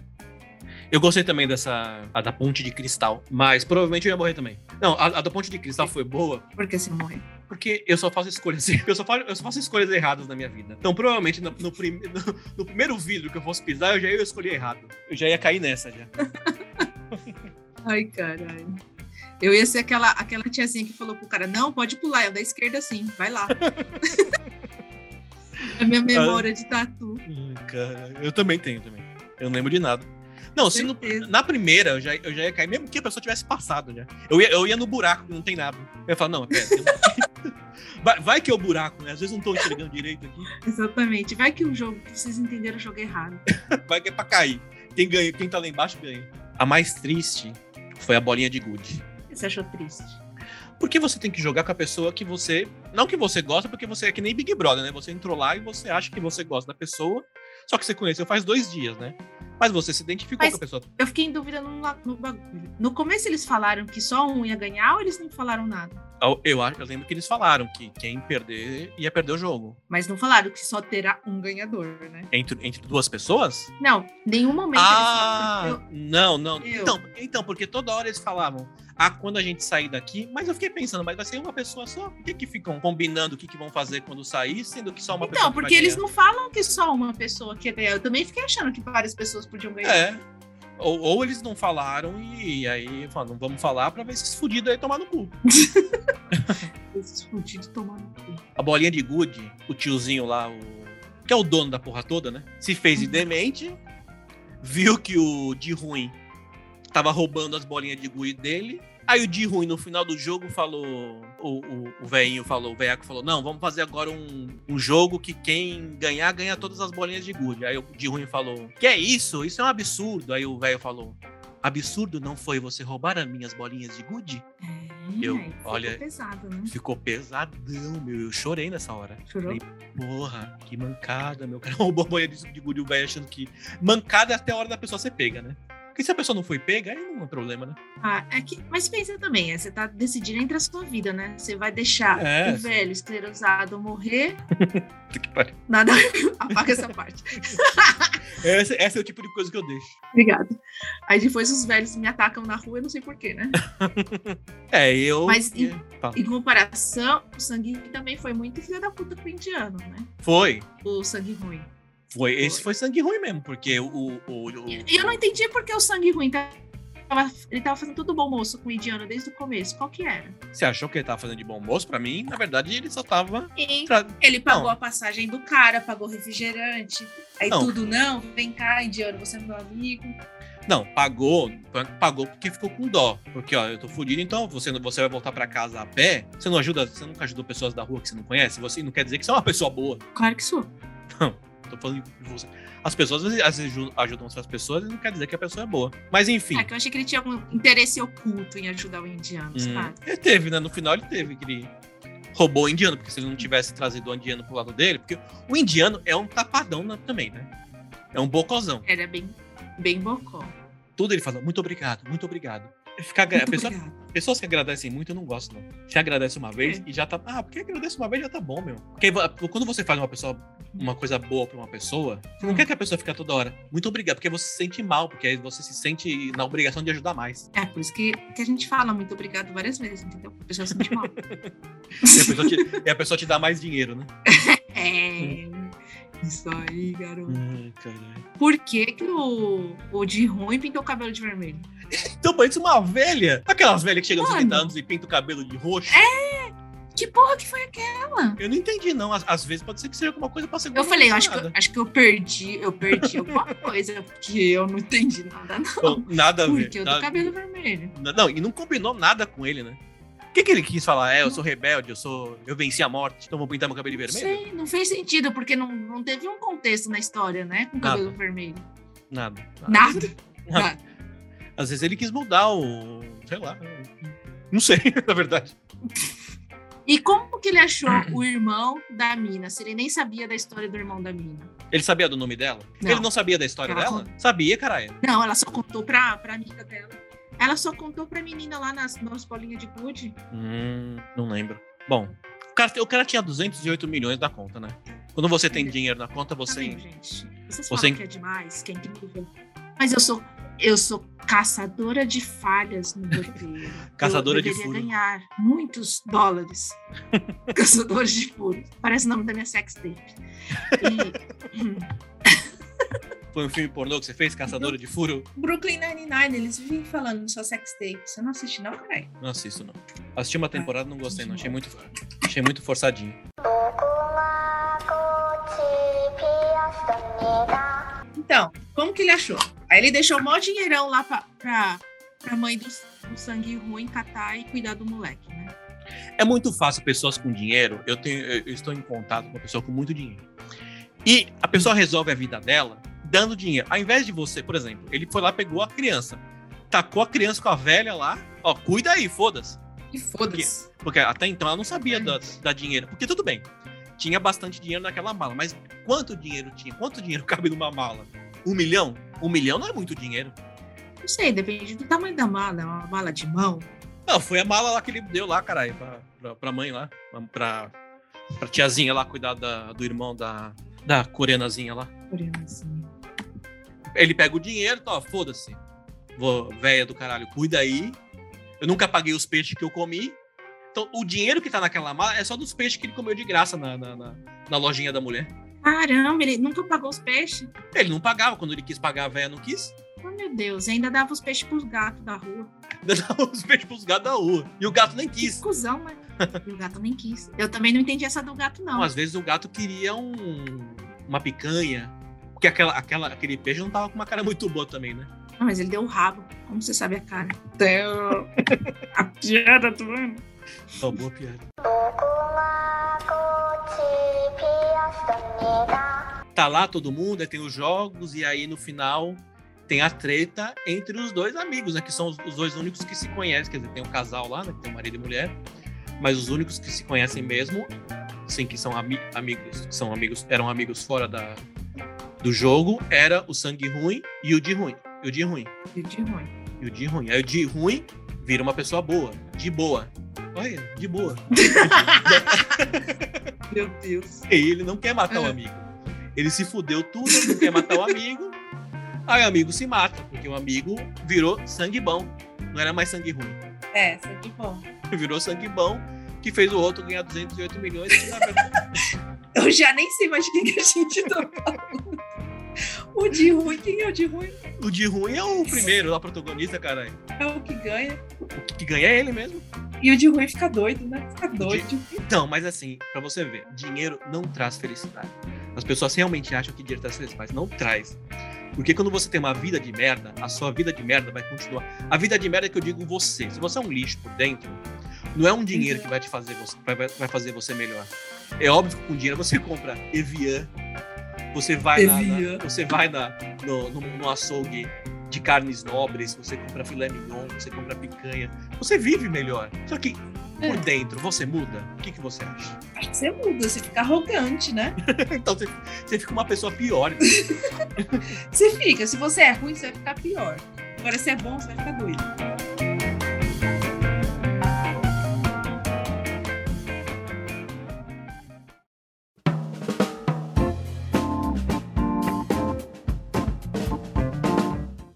[0.90, 2.02] Eu gostei também dessa.
[2.12, 3.22] A da ponte de cristal.
[3.30, 4.58] Mas provavelmente eu ia morrer também.
[4.80, 6.38] Não, a, a da ponte de cristal foi boa.
[6.54, 7.20] Por que você não morrer?
[7.48, 8.68] porque eu só faço escolhas.
[8.86, 10.76] Eu só faço, eu só faço escolhas erradas na minha vida.
[10.78, 14.08] Então, provavelmente, no, no, prim, no, no primeiro vidro que eu fosse pisar, eu já
[14.08, 14.80] ia escolher errado.
[15.08, 16.06] Eu já ia cair nessa já.
[17.84, 18.74] Ai, caralho.
[19.40, 22.40] Eu ia ser aquela, aquela tiazinha que falou pro cara: não, pode pular, é da
[22.40, 23.46] esquerda sim, vai lá.
[25.80, 27.18] a minha memória de tatu.
[27.68, 29.02] Cara, eu também tenho também.
[29.38, 30.04] Eu não lembro de nada.
[30.54, 30.96] Não, se no,
[31.28, 34.06] na primeira eu já, eu já ia cair, mesmo que a pessoa tivesse passado já.
[34.30, 35.76] Eu ia, eu ia no buraco, não tem nada.
[36.06, 36.64] Eu ia falar, não, pera,
[38.02, 39.12] vai, vai, que é o buraco, né?
[39.12, 40.68] Às vezes não tô enxergando direito aqui.
[40.68, 41.34] Exatamente.
[41.34, 43.38] Vai que o jogo, vocês entenderam o jogo errado.
[43.88, 44.60] vai que é pra cair.
[44.94, 46.28] Quem ganha, quem tá lá embaixo ganha.
[46.56, 47.52] A mais triste
[47.98, 49.02] foi a bolinha de gude.
[49.30, 50.04] Você achou triste?
[50.78, 52.68] Porque você tem que jogar com a pessoa que você.
[52.92, 54.92] Não que você gosta, porque você é que nem Big Brother, né?
[54.92, 57.24] Você entrou lá e você acha que você gosta da pessoa,
[57.66, 59.14] só que você conheceu faz dois dias, né?
[59.64, 60.82] Mas você se identificou Mas com a pessoa.
[60.98, 61.70] Eu fiquei em dúvida no,
[62.04, 62.70] no bagulho.
[62.78, 65.94] No começo eles falaram que só um ia ganhar ou eles não falaram nada?
[66.22, 69.76] Eu, eu, eu lembro que eles falaram que quem perder ia perder o jogo.
[69.88, 72.22] Mas não falaram que só terá um ganhador, né?
[72.32, 73.70] Entre, entre duas pessoas?
[73.80, 74.80] Não, nenhum momento.
[74.82, 75.82] Ah, eles eu...
[75.90, 76.66] não, não.
[76.66, 80.28] Então, então, porque toda hora eles falavam ah, quando a gente sair daqui.
[80.32, 82.08] Mas eu fiquei pensando, mas vai ser uma pessoa só?
[82.10, 85.16] Por que, que ficam combinando o que, que vão fazer quando sair, sendo que só
[85.16, 85.46] uma então, pessoa?
[85.48, 87.90] Não, porque eles não falam que só uma pessoa quer ganhar.
[87.92, 89.94] Eu também fiquei achando que várias pessoas podiam ganhar.
[89.94, 90.18] É.
[90.84, 94.76] Ou, ou eles não falaram e aí falaram, vamos falar pra ver esses fudidos aí
[94.76, 95.30] tomar no cu.
[96.94, 98.42] esses fudidos tomar no cu.
[98.54, 102.30] A bolinha de gude, o tiozinho lá, o que é o dono da porra toda,
[102.30, 102.44] né?
[102.60, 103.74] Se fez de demente,
[104.62, 106.12] viu que o de ruim
[106.92, 108.78] tava roubando as bolinhas de gude dele.
[109.06, 110.84] Aí o de ruim no final do jogo falou.
[111.40, 115.18] O, o, o velhinho falou, o velhaco falou: Não, vamos fazer agora um, um jogo
[115.18, 117.66] que quem ganhar, ganha todas as bolinhas de gude.
[117.66, 119.44] Aí o de ruim falou: Que é isso?
[119.44, 120.32] Isso é um absurdo.
[120.32, 121.14] Aí o velho falou:
[121.62, 124.42] Absurdo não foi você roubar as minhas bolinhas de gude?
[124.62, 126.62] É, eu, olha, ficou pesado, né?
[126.66, 128.20] Ficou pesadão, meu.
[128.20, 129.18] Eu chorei nessa hora.
[129.26, 129.58] Chorou?
[129.58, 129.60] Falei,
[129.96, 131.58] porra, que mancada, meu.
[131.58, 133.48] O cara roubou a bolinha de gude o velho achando que.
[133.80, 135.56] Mancada é até a hora da pessoa ser pega, né?
[135.94, 137.74] Porque se a pessoa não foi pega, aí não é problema, né?
[138.02, 141.32] Ah, é que, mas pensa também, é, você tá decidindo entre a sua vida, né?
[141.38, 144.34] Você vai deixar é, o velho esclerosado morrer.
[145.08, 145.54] que pariu.
[145.68, 145.92] Nada,
[146.40, 147.22] apaga essa parte.
[148.42, 149.86] esse, é o tipo de coisa que eu deixo.
[150.10, 150.48] Obrigada.
[151.06, 153.52] Aí depois os velhos me atacam na rua, eu não sei porquê, né?
[154.72, 155.26] é, eu.
[155.26, 155.80] Mas em,
[156.16, 160.04] em, comparação, o sangue também foi muito filho da puta com o indiano, né?
[160.18, 160.60] Foi.
[160.84, 161.62] O sangue ruim.
[162.12, 163.86] Foi, esse foi sangue ruim mesmo, porque o.
[163.86, 166.50] o, o, E eu não entendi porque o sangue ruim tava,
[167.50, 169.76] ele tava fazendo tudo bom moço com o indiano desde o começo.
[169.76, 170.32] Qual que era?
[170.52, 171.86] Você achou que ele tava fazendo de bom moço?
[171.86, 173.50] Pra mim, na verdade, ele só tava.
[174.20, 174.70] Ele pagou não.
[174.70, 177.06] a passagem do cara, pagou refrigerante.
[177.40, 177.66] Aí não.
[177.66, 180.04] tudo, não, vem cá, indiano, você é meu amigo.
[180.66, 181.50] Não, pagou,
[182.00, 183.18] pagou porque ficou com dó.
[183.32, 186.26] Porque, ó, eu tô fudido, então você, você vai voltar para casa a pé.
[186.38, 188.60] Você não ajuda, você nunca ajudou pessoas da rua que você não conhece?
[188.60, 189.98] Você não quer dizer que você é uma pessoa boa.
[190.14, 190.66] Claro que sou.
[191.20, 191.53] Não.
[191.68, 192.46] Tô falando de você.
[192.82, 195.66] As pessoas às vezes ajudam outras pessoas e não quer dizer que a pessoa é
[195.66, 195.90] boa.
[196.12, 196.58] Mas enfim.
[196.58, 199.58] É que eu achei que ele tinha um interesse oculto em ajudar o indiano, hum,
[199.58, 199.94] sabe?
[200.06, 200.60] Ele teve, né?
[200.60, 201.68] No final ele teve, que ele
[202.34, 205.18] roubou o indiano, porque se ele não tivesse trazido o indiano pro lado dele, porque
[205.48, 207.46] o indiano é um tapadão também, né?
[208.12, 208.82] É um bocozão.
[208.86, 209.28] Ele é bem,
[209.78, 210.44] bem bocó.
[210.96, 212.68] Tudo ele fala, muito obrigado, muito obrigado.
[213.02, 213.72] Ficar, a pessoa,
[214.12, 215.62] pessoas que agradecem muito, eu não gosto, não.
[215.88, 216.82] Você agradece uma vez é.
[216.86, 217.20] e já tá.
[217.26, 218.76] Ah, porque agradece uma vez já tá bom, meu.
[218.76, 219.10] Porque
[219.48, 220.40] quando você faz uma pessoa,
[220.72, 222.56] uma coisa boa pra uma pessoa, você não hum.
[222.56, 223.54] quer que a pessoa fique toda hora.
[223.72, 226.90] Muito obrigado, porque você se sente mal, porque aí você se sente na obrigação de
[226.92, 227.50] ajudar mais.
[227.54, 230.32] É, por isso que, que a gente fala muito obrigado várias vezes, entendeu?
[230.40, 231.06] A pessoa se sente mal.
[231.10, 234.06] e, a pessoa te, e a pessoa te dá mais dinheiro, né?
[234.74, 235.48] é.
[236.26, 237.32] Isso aí, garoto.
[237.36, 237.72] Ai,
[238.38, 241.58] Por que, que o, o de ruim pintou o cabelo de vermelho?
[242.18, 243.42] Então parece uma velha.
[243.46, 245.92] Aquelas velhas que chegam aos 30 anos e pintam o cabelo de roxo.
[245.94, 246.52] É!
[246.96, 248.36] Que porra que foi aquela?
[248.38, 249.12] Eu não entendi, não.
[249.12, 251.28] Às, às vezes pode ser que seja alguma coisa pra ser Eu falei, eu acho
[251.30, 255.58] que eu, acho que eu perdi, eu perdi alguma coisa, porque eu não entendi nada,
[255.58, 255.82] não.
[255.82, 256.62] Bom, nada a ver.
[256.62, 257.90] Porque eu do cabelo vermelho.
[258.16, 259.76] Não, e não combinou nada com ele, né?
[260.34, 261.14] O que, que ele quis falar?
[261.14, 262.36] É, eu sou rebelde, eu sou.
[262.44, 264.46] Eu venci a morte, então vou pintar meu cabelo de vermelho?
[264.46, 267.66] Sim, não fez sentido, porque não, não teve um contexto na história, né?
[267.66, 268.18] Com cabelo nada.
[268.18, 268.54] vermelho.
[269.08, 269.46] Nada.
[269.68, 269.92] Nada?
[269.92, 270.16] Nada.
[270.50, 270.78] nada.
[271.56, 273.00] Às vezes ele quis mudar o.
[273.28, 273.56] sei lá.
[274.50, 275.56] Não sei, na verdade.
[276.84, 279.48] E como que ele achou o irmão da mina?
[279.48, 281.48] Se ele nem sabia da história do irmão da mina.
[281.70, 282.58] Ele sabia do nome dela?
[282.82, 282.90] Não.
[282.90, 284.04] Ele não sabia da história ela dela?
[284.18, 284.92] Sabia, caralho.
[285.00, 287.03] Não, ela só contou pra, pra amiga dela.
[287.38, 290.14] Ela só contou pra menina lá nas, nas bolinhas de gude.
[290.32, 291.58] Hum, não lembro.
[291.88, 292.08] Bom,
[292.50, 294.68] o cara, o cara tinha 208 milhões da conta, né?
[295.12, 296.70] Quando você tem dinheiro na conta, você.
[296.70, 297.28] Tá gente?
[297.48, 297.88] Vocês você...
[297.88, 299.26] falam que é demais, que é incrível.
[299.78, 300.22] Mas eu sou
[300.58, 303.72] Eu sou caçadora de falhas no roteiro.
[303.96, 304.72] Caçadora eu de furo.
[304.72, 306.70] ganhar muitos dólares.
[307.54, 308.68] Caçadores de furos.
[308.80, 310.14] Parece o nome da minha sex tape.
[311.52, 311.64] E,
[313.34, 315.24] Foi um filme pornô que você fez, Caçadora de Furo?
[315.36, 318.00] Brooklyn Nine-Nine, eles vivem falando sua sex tape.
[318.06, 319.08] Você não assiste não, caralho?
[319.20, 319.74] Não assisto, não.
[320.14, 321.34] Assisti uma temporada, não gostei, não.
[321.34, 321.68] Achei muito,
[322.24, 323.12] achei muito forçadinho.
[328.16, 329.38] Então, como que ele achou?
[329.68, 331.80] Aí ele deixou o maior dinheirão lá pra, pra,
[332.20, 335.52] pra mãe do, do sangue ruim catar e cuidar do moleque, né?
[336.16, 337.82] É muito fácil pessoas com dinheiro.
[337.84, 340.22] Eu tenho, eu estou em contato com uma pessoa com muito dinheiro.
[341.04, 343.66] E a pessoa resolve a vida dela dando dinheiro.
[343.70, 346.18] Ao invés de você, por exemplo, ele foi lá, pegou a criança,
[346.70, 349.58] tacou a criança com a velha lá, ó, cuida aí, foda-se.
[349.92, 350.70] E foda-se.
[350.78, 352.86] Porque até então ela não sabia da, da dinheiro.
[352.88, 353.40] Porque tudo bem,
[353.96, 356.74] tinha bastante dinheiro naquela mala, mas quanto dinheiro tinha?
[356.74, 358.04] Quanto dinheiro cabe numa mala?
[358.46, 358.94] Um milhão?
[359.22, 360.32] Um milhão não é muito dinheiro.
[361.00, 362.62] Não sei, depende do tamanho da mala.
[362.62, 363.58] É uma mala de mão.
[364.06, 366.90] Não, foi a mala lá que ele deu lá, caralho, pra, pra, pra mãe lá,
[367.32, 367.70] pra,
[368.38, 370.52] pra tiazinha lá cuidar da- do irmão da,
[370.84, 371.88] da coreanazinha lá.
[372.44, 372.83] Assim.
[373.94, 375.56] Ele pega o dinheiro, ó, foda-se.
[376.60, 377.92] Véia do caralho, cuida aí.
[378.60, 380.12] Eu nunca paguei os peixes que eu comi.
[380.70, 383.24] Então, o dinheiro que tá naquela mala é só dos peixes que ele comeu de
[383.24, 384.14] graça na, na, na-
[384.50, 385.26] na lojinha da mulher.
[385.62, 387.48] Caramba, ele nunca pagou os peixes.
[387.74, 389.74] Ele não pagava, quando ele quis pagar, a véia não quis.
[390.04, 392.46] Oh, meu Deus, ainda dava os peixes pros gatos da rua.
[392.82, 394.44] Ainda dava os peixes pros gatos da rua.
[394.60, 395.40] E o gato nem Que quis.
[395.40, 395.96] cuzão, né?
[396.46, 397.30] E o gato nem quis.
[397.38, 398.74] Eu também não entendi essa do gato, não.
[398.74, 400.14] Não, às vezes o gato queria um,
[401.08, 401.90] uma picanha.
[402.44, 405.06] Porque aquela, aquela, aquele peixe não tava com uma cara muito boa também, né?
[405.40, 406.22] Ah, mas ele deu o rabo.
[406.46, 407.28] Como você sabe a cara?
[407.56, 408.28] Deu.
[408.94, 410.22] a piada, tu vendo?
[410.82, 411.38] Ó, boa piada.
[416.34, 419.16] Tá lá todo mundo, aí tem os jogos, e aí no final
[419.66, 421.80] tem a treta entre os dois amigos, né?
[421.80, 423.50] Que são os, os dois únicos que se conhecem.
[423.52, 424.52] Quer dizer, tem um casal lá, né?
[424.52, 425.34] Que tem um marido e mulher.
[425.98, 427.66] Mas os únicos que se conhecem mesmo,
[428.28, 431.34] sim, que são ami amigos, que são amigos, eram amigos fora da,
[432.24, 434.74] do jogo, era o sangue ruim e o de ruim.
[435.02, 435.44] E o de ruim.
[435.76, 436.26] E de ruim.
[436.62, 437.10] E o de ruim.
[437.10, 437.84] Aí o de ruim
[438.24, 439.10] vira uma pessoa boa.
[439.36, 439.86] De boa.
[440.34, 441.14] Olha, de boa.
[443.54, 444.22] Meu Deus.
[444.30, 445.30] E ele não quer matar o É.
[445.30, 445.54] amigo.
[446.16, 448.30] Ele se fudeu tudo, não quer matar o amigo.
[449.06, 452.06] Aí o amigo se mata, porque o amigo virou sangue bom.
[452.52, 453.28] Não era mais sangue ruim.
[453.74, 454.58] É, aqui bom.
[454.96, 455.78] Virou sangue bom,
[456.22, 457.92] que fez o outro ganhar 208 milhões.
[459.34, 461.98] Eu já nem sei mais quem que a gente tá falando.
[462.94, 464.30] O de ruim, quem é o de ruim?
[464.62, 466.96] o de ruim é o primeiro, lá, protagonista, caralho.
[467.18, 468.00] É o que ganha.
[468.20, 468.26] O
[468.56, 469.42] que ganha é ele mesmo.
[469.82, 471.06] E o de ruim fica doido, né?
[471.14, 471.78] Fica doido.
[471.92, 475.08] Então, mas assim, pra você ver, dinheiro não traz felicidade.
[475.56, 477.98] As pessoas realmente acham que dinheiro traz felicidade, mas não traz.
[478.54, 481.64] Porque quando você tem uma vida de merda, a sua vida de merda vai continuar.
[481.90, 483.28] A vida de merda é que eu digo você.
[483.28, 484.48] Se você é um lixo por dentro,
[485.16, 487.84] não é um dinheiro que vai te fazer você, vai- vai fazer você melhor.
[488.40, 490.48] É óbvio que com dinheiro você compra Evian,
[491.34, 493.12] você vai na, na- você vai na,
[493.44, 494.66] no, no, no açougue
[495.10, 499.48] de carnes nobres, você compra filé mignon, você compra picanha, você vive melhor.
[499.66, 499.94] Só que
[500.36, 500.56] por É.
[500.56, 501.62] dentro você muda.
[501.78, 502.58] O que, que você acha?
[502.76, 504.74] Acho que você muda, você fica arrogante, né?
[505.12, 505.46] Então você,
[505.86, 506.92] você fica uma pessoa pior.
[508.32, 508.86] Você fica.
[508.86, 510.36] Se você é ruim, você vai ficar pior.
[510.80, 512.04] Agora, se é bom, você vai ficar doido.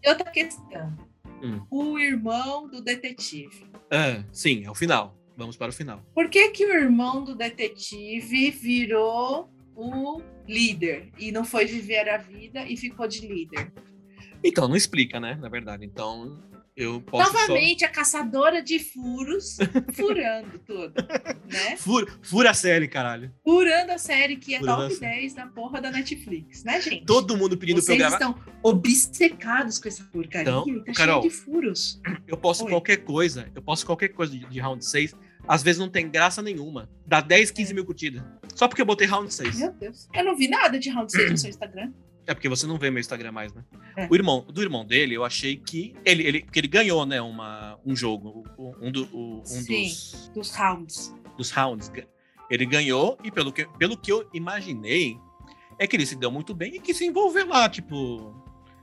[0.09, 0.97] Outra questão.
[1.43, 1.61] Hum.
[1.71, 3.65] O irmão do detetive.
[3.91, 5.17] Ah, sim, é o final.
[5.37, 6.03] Vamos para o final.
[6.15, 12.17] Por que, que o irmão do detetive virou o líder e não foi viver a
[12.17, 13.73] vida e ficou de líder?
[14.43, 15.39] Então, não explica, né?
[15.41, 15.85] Na verdade.
[15.85, 16.43] Então,
[16.79, 19.57] eu posso Novamente, a caçadora de furos
[19.95, 20.95] furando tudo,
[21.51, 21.77] né?
[21.77, 21.83] só...
[21.83, 23.33] Fura, fura a série, caralho.
[23.45, 25.21] Furando a série que é Furando top série.
[25.23, 27.05] 10 da porra da Netflix, né, gente?
[27.05, 28.15] Todo mundo pedindo pra eu Vocês gravar.
[28.15, 30.53] estão obcecados com essa porcaria.
[30.53, 31.23] Então, tá Carol.
[31.23, 32.01] cheio de furos.
[32.29, 32.71] Eu posso Oi.
[32.71, 33.51] qualquer coisa.
[33.55, 35.17] Eu posso qualquer coisa de, de round 6.
[35.49, 36.89] Às vezes não tem graça nenhuma.
[37.05, 38.23] Dá 10, 15 mil curtidas.
[38.55, 39.59] Só porque eu botei round 6.
[39.59, 40.09] Meu Deus.
[40.15, 41.93] Eu não vi nada de Round 6 no seu Instagram.
[42.29, 43.65] É porque você não vê meu Instagram mais, né?
[43.97, 44.07] É.
[44.11, 45.95] O irmão, do irmão dele, eu achei que.
[46.05, 47.21] Ele, ele, porque ele ganhou, né?
[47.23, 48.45] Uma, um jogo.
[48.81, 49.85] Um, do, um Sim.
[49.85, 50.31] dos.
[50.35, 51.15] Dos rounds.
[51.39, 51.91] dos rounds.
[52.51, 55.19] Ele ganhou, e pelo que, pelo que eu imaginei,
[55.79, 58.35] é que ele se deu muito bem e quis se envolver lá, tipo.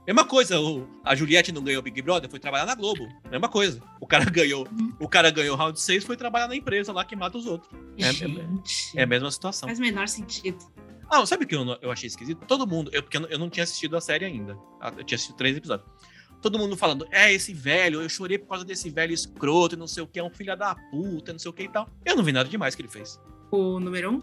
[0.06, 3.08] Mesma coisa, o- a Juliette não ganhou Big Brother, foi trabalhar na Globo.
[3.28, 3.80] Mesma coisa.
[4.00, 4.66] O cara ganhou.
[4.70, 4.92] Uhum.
[5.00, 7.68] O cara ganhou round 6, foi trabalhar na empresa lá que mata os outros.
[7.98, 9.68] É- é- Gente, É a mesma situação.
[9.68, 10.58] faz o menor sentido.
[11.10, 12.44] Ah, sabe o que eu, eu achei esquisito?
[12.46, 14.58] Todo mundo, eu, porque eu não, eu não tinha assistido a série ainda.
[14.80, 15.88] Ah, Eu tinha assistido três episódios.
[16.42, 19.86] todo mundo falando, é esse velho, eu chorei por causa desse velho escroto e não
[19.86, 21.88] sei o que, é um filho da puta, não sei o que e tal.
[22.04, 23.20] Eu não vi nada demais que ele fez.
[23.50, 24.22] O número um?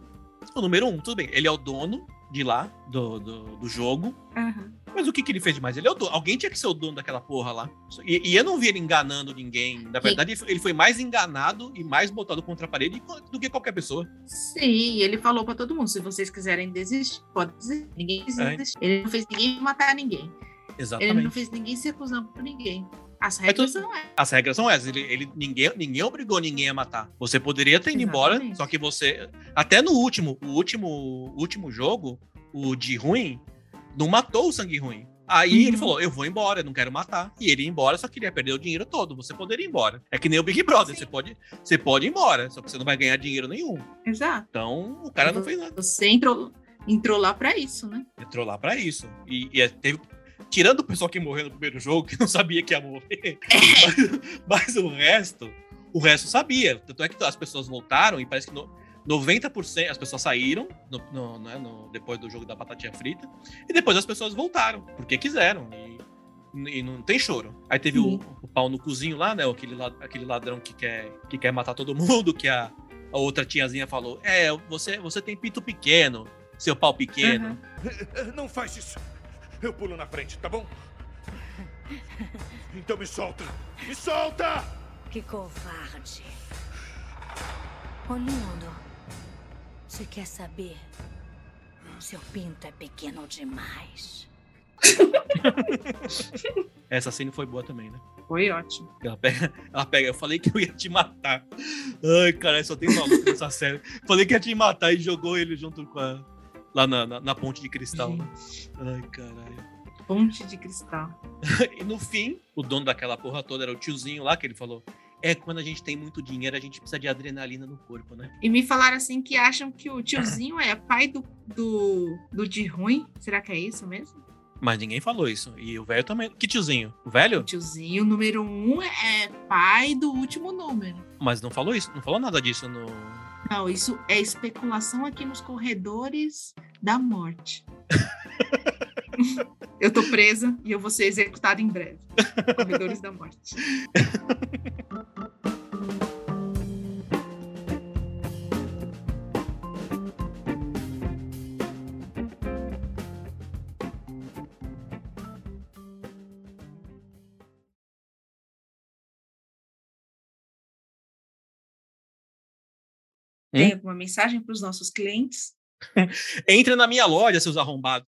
[0.56, 1.30] O número um, tudo bem.
[1.32, 4.14] Ele é o dono de lá, do, do, do jogo.
[4.36, 4.74] Uhum.
[4.94, 5.78] Mas o que, que ele fez demais?
[5.78, 6.12] Ele é o dono.
[6.12, 7.70] Alguém tinha que ser o dono daquela porra lá.
[8.06, 9.84] E, e eu não vi ele enganando ninguém.
[9.92, 13.72] Na verdade, ele foi mais enganado e mais botado contra a parede do que qualquer
[13.72, 14.08] pessoa.
[14.26, 17.90] Sim, ele falou para todo mundo: se vocês quiserem desistir, pode desistir.
[17.98, 18.78] Ninguém desistir.
[18.82, 18.86] É.
[18.86, 20.32] Ele não fez ninguém matar ninguém.
[20.78, 21.16] Exatamente.
[21.18, 22.88] Ele não fez ninguém se acusando por ninguém.
[23.24, 24.12] As regras são essas.
[24.18, 24.88] As regras são essas.
[24.88, 27.10] Ele, ele, ninguém, ninguém obrigou ninguém a matar.
[27.18, 28.42] Você poderia ter ido Exatamente.
[28.42, 29.30] embora, só que você.
[29.56, 32.20] Até no último, o último, último jogo,
[32.54, 33.40] o de ruim,
[33.98, 35.08] não matou o sangue ruim.
[35.28, 35.68] Aí uhum.
[35.68, 37.34] ele falou: Eu vou embora, eu não quero matar.
[37.40, 39.16] E ele ia embora, só queria perder o dinheiro todo.
[39.16, 40.02] Você poderia ir embora.
[40.12, 40.96] É que nem o Big Brother.
[40.96, 43.78] Você pode, você pode ir embora, só que você não vai ganhar dinheiro nenhum.
[44.06, 44.48] Exato.
[44.50, 45.82] Então o cara não fez nada.
[45.82, 46.52] Você entrou,
[46.88, 48.06] entrou lá para isso, né?
[48.20, 49.10] Entrou lá para isso.
[49.28, 50.00] E, e, é, teve,
[50.50, 53.40] tirando o pessoal que morreu no primeiro jogo, que não sabia que ia morrer,
[54.46, 55.50] mas, mas, o resto,
[55.94, 56.78] o resto sabia.
[56.80, 58.70] Tanto é que as pessoas voltaram e parece que no,
[59.08, 63.30] 90% as pessoas saíram no, no, né, no, depois do jogo da batatinha frita
[63.68, 67.56] e depois as pessoas voltaram porque quiseram e, e não tem choro.
[67.70, 69.50] Aí teve o, o, pau no cozinho lá, né?
[69.50, 72.72] Aquele, aquele ladrão que quer, que quer matar todo mundo, que a,
[73.12, 76.28] a outra tiazinha falou: É, você, você tem pito pequeno,
[76.58, 77.58] seu pau pequeno.
[77.84, 78.32] Uhum.
[78.36, 79.00] Não faz isso.
[79.62, 80.66] Eu pulo na frente, tá bom?
[82.76, 83.44] Então me solta!
[83.88, 84.64] Me solta!
[85.10, 86.24] Que covarde.
[88.10, 88.93] Olhando.
[89.94, 90.76] Você quer saber?
[92.00, 94.28] Seu pinto é pequeno demais.
[96.90, 98.02] Essa cena foi boa também, né?
[98.28, 98.90] Foi ótimo.
[99.04, 101.46] Ela pega, ela pega, eu falei que eu ia te matar.
[102.24, 103.82] Ai, cara, só tem maluco nessa série.
[104.08, 106.26] Falei que ia te matar e jogou ele junto com a,
[106.74, 108.18] lá na, na, na ponte de cristal.
[108.18, 108.28] Né?
[108.80, 109.64] Ai, caralho.
[110.08, 111.22] Ponte de cristal.
[111.80, 114.84] e no fim, o dono daquela porra toda era o tiozinho lá que ele falou:
[115.24, 118.30] é quando a gente tem muito dinheiro, a gente precisa de adrenalina no corpo, né?
[118.42, 121.24] E me falaram assim que acham que o tiozinho é pai do,
[121.56, 123.08] do, do de ruim.
[123.22, 124.22] Será que é isso mesmo?
[124.60, 125.54] Mas ninguém falou isso.
[125.58, 126.30] E o velho também.
[126.30, 126.94] Que tiozinho?
[127.06, 127.40] O velho?
[127.40, 130.98] O tiozinho, número um, é pai do último número.
[131.20, 132.86] Mas não falou isso, não falou nada disso no,
[133.50, 137.66] não, isso é especulação aqui nos corredores da morte.
[139.80, 142.00] eu tô presa e eu vou ser executada em breve.
[142.56, 143.56] Corredores da morte.
[163.54, 165.54] Tem alguma mensagem para os nossos clientes?
[166.48, 168.02] Entra na minha loja, seus arrombados.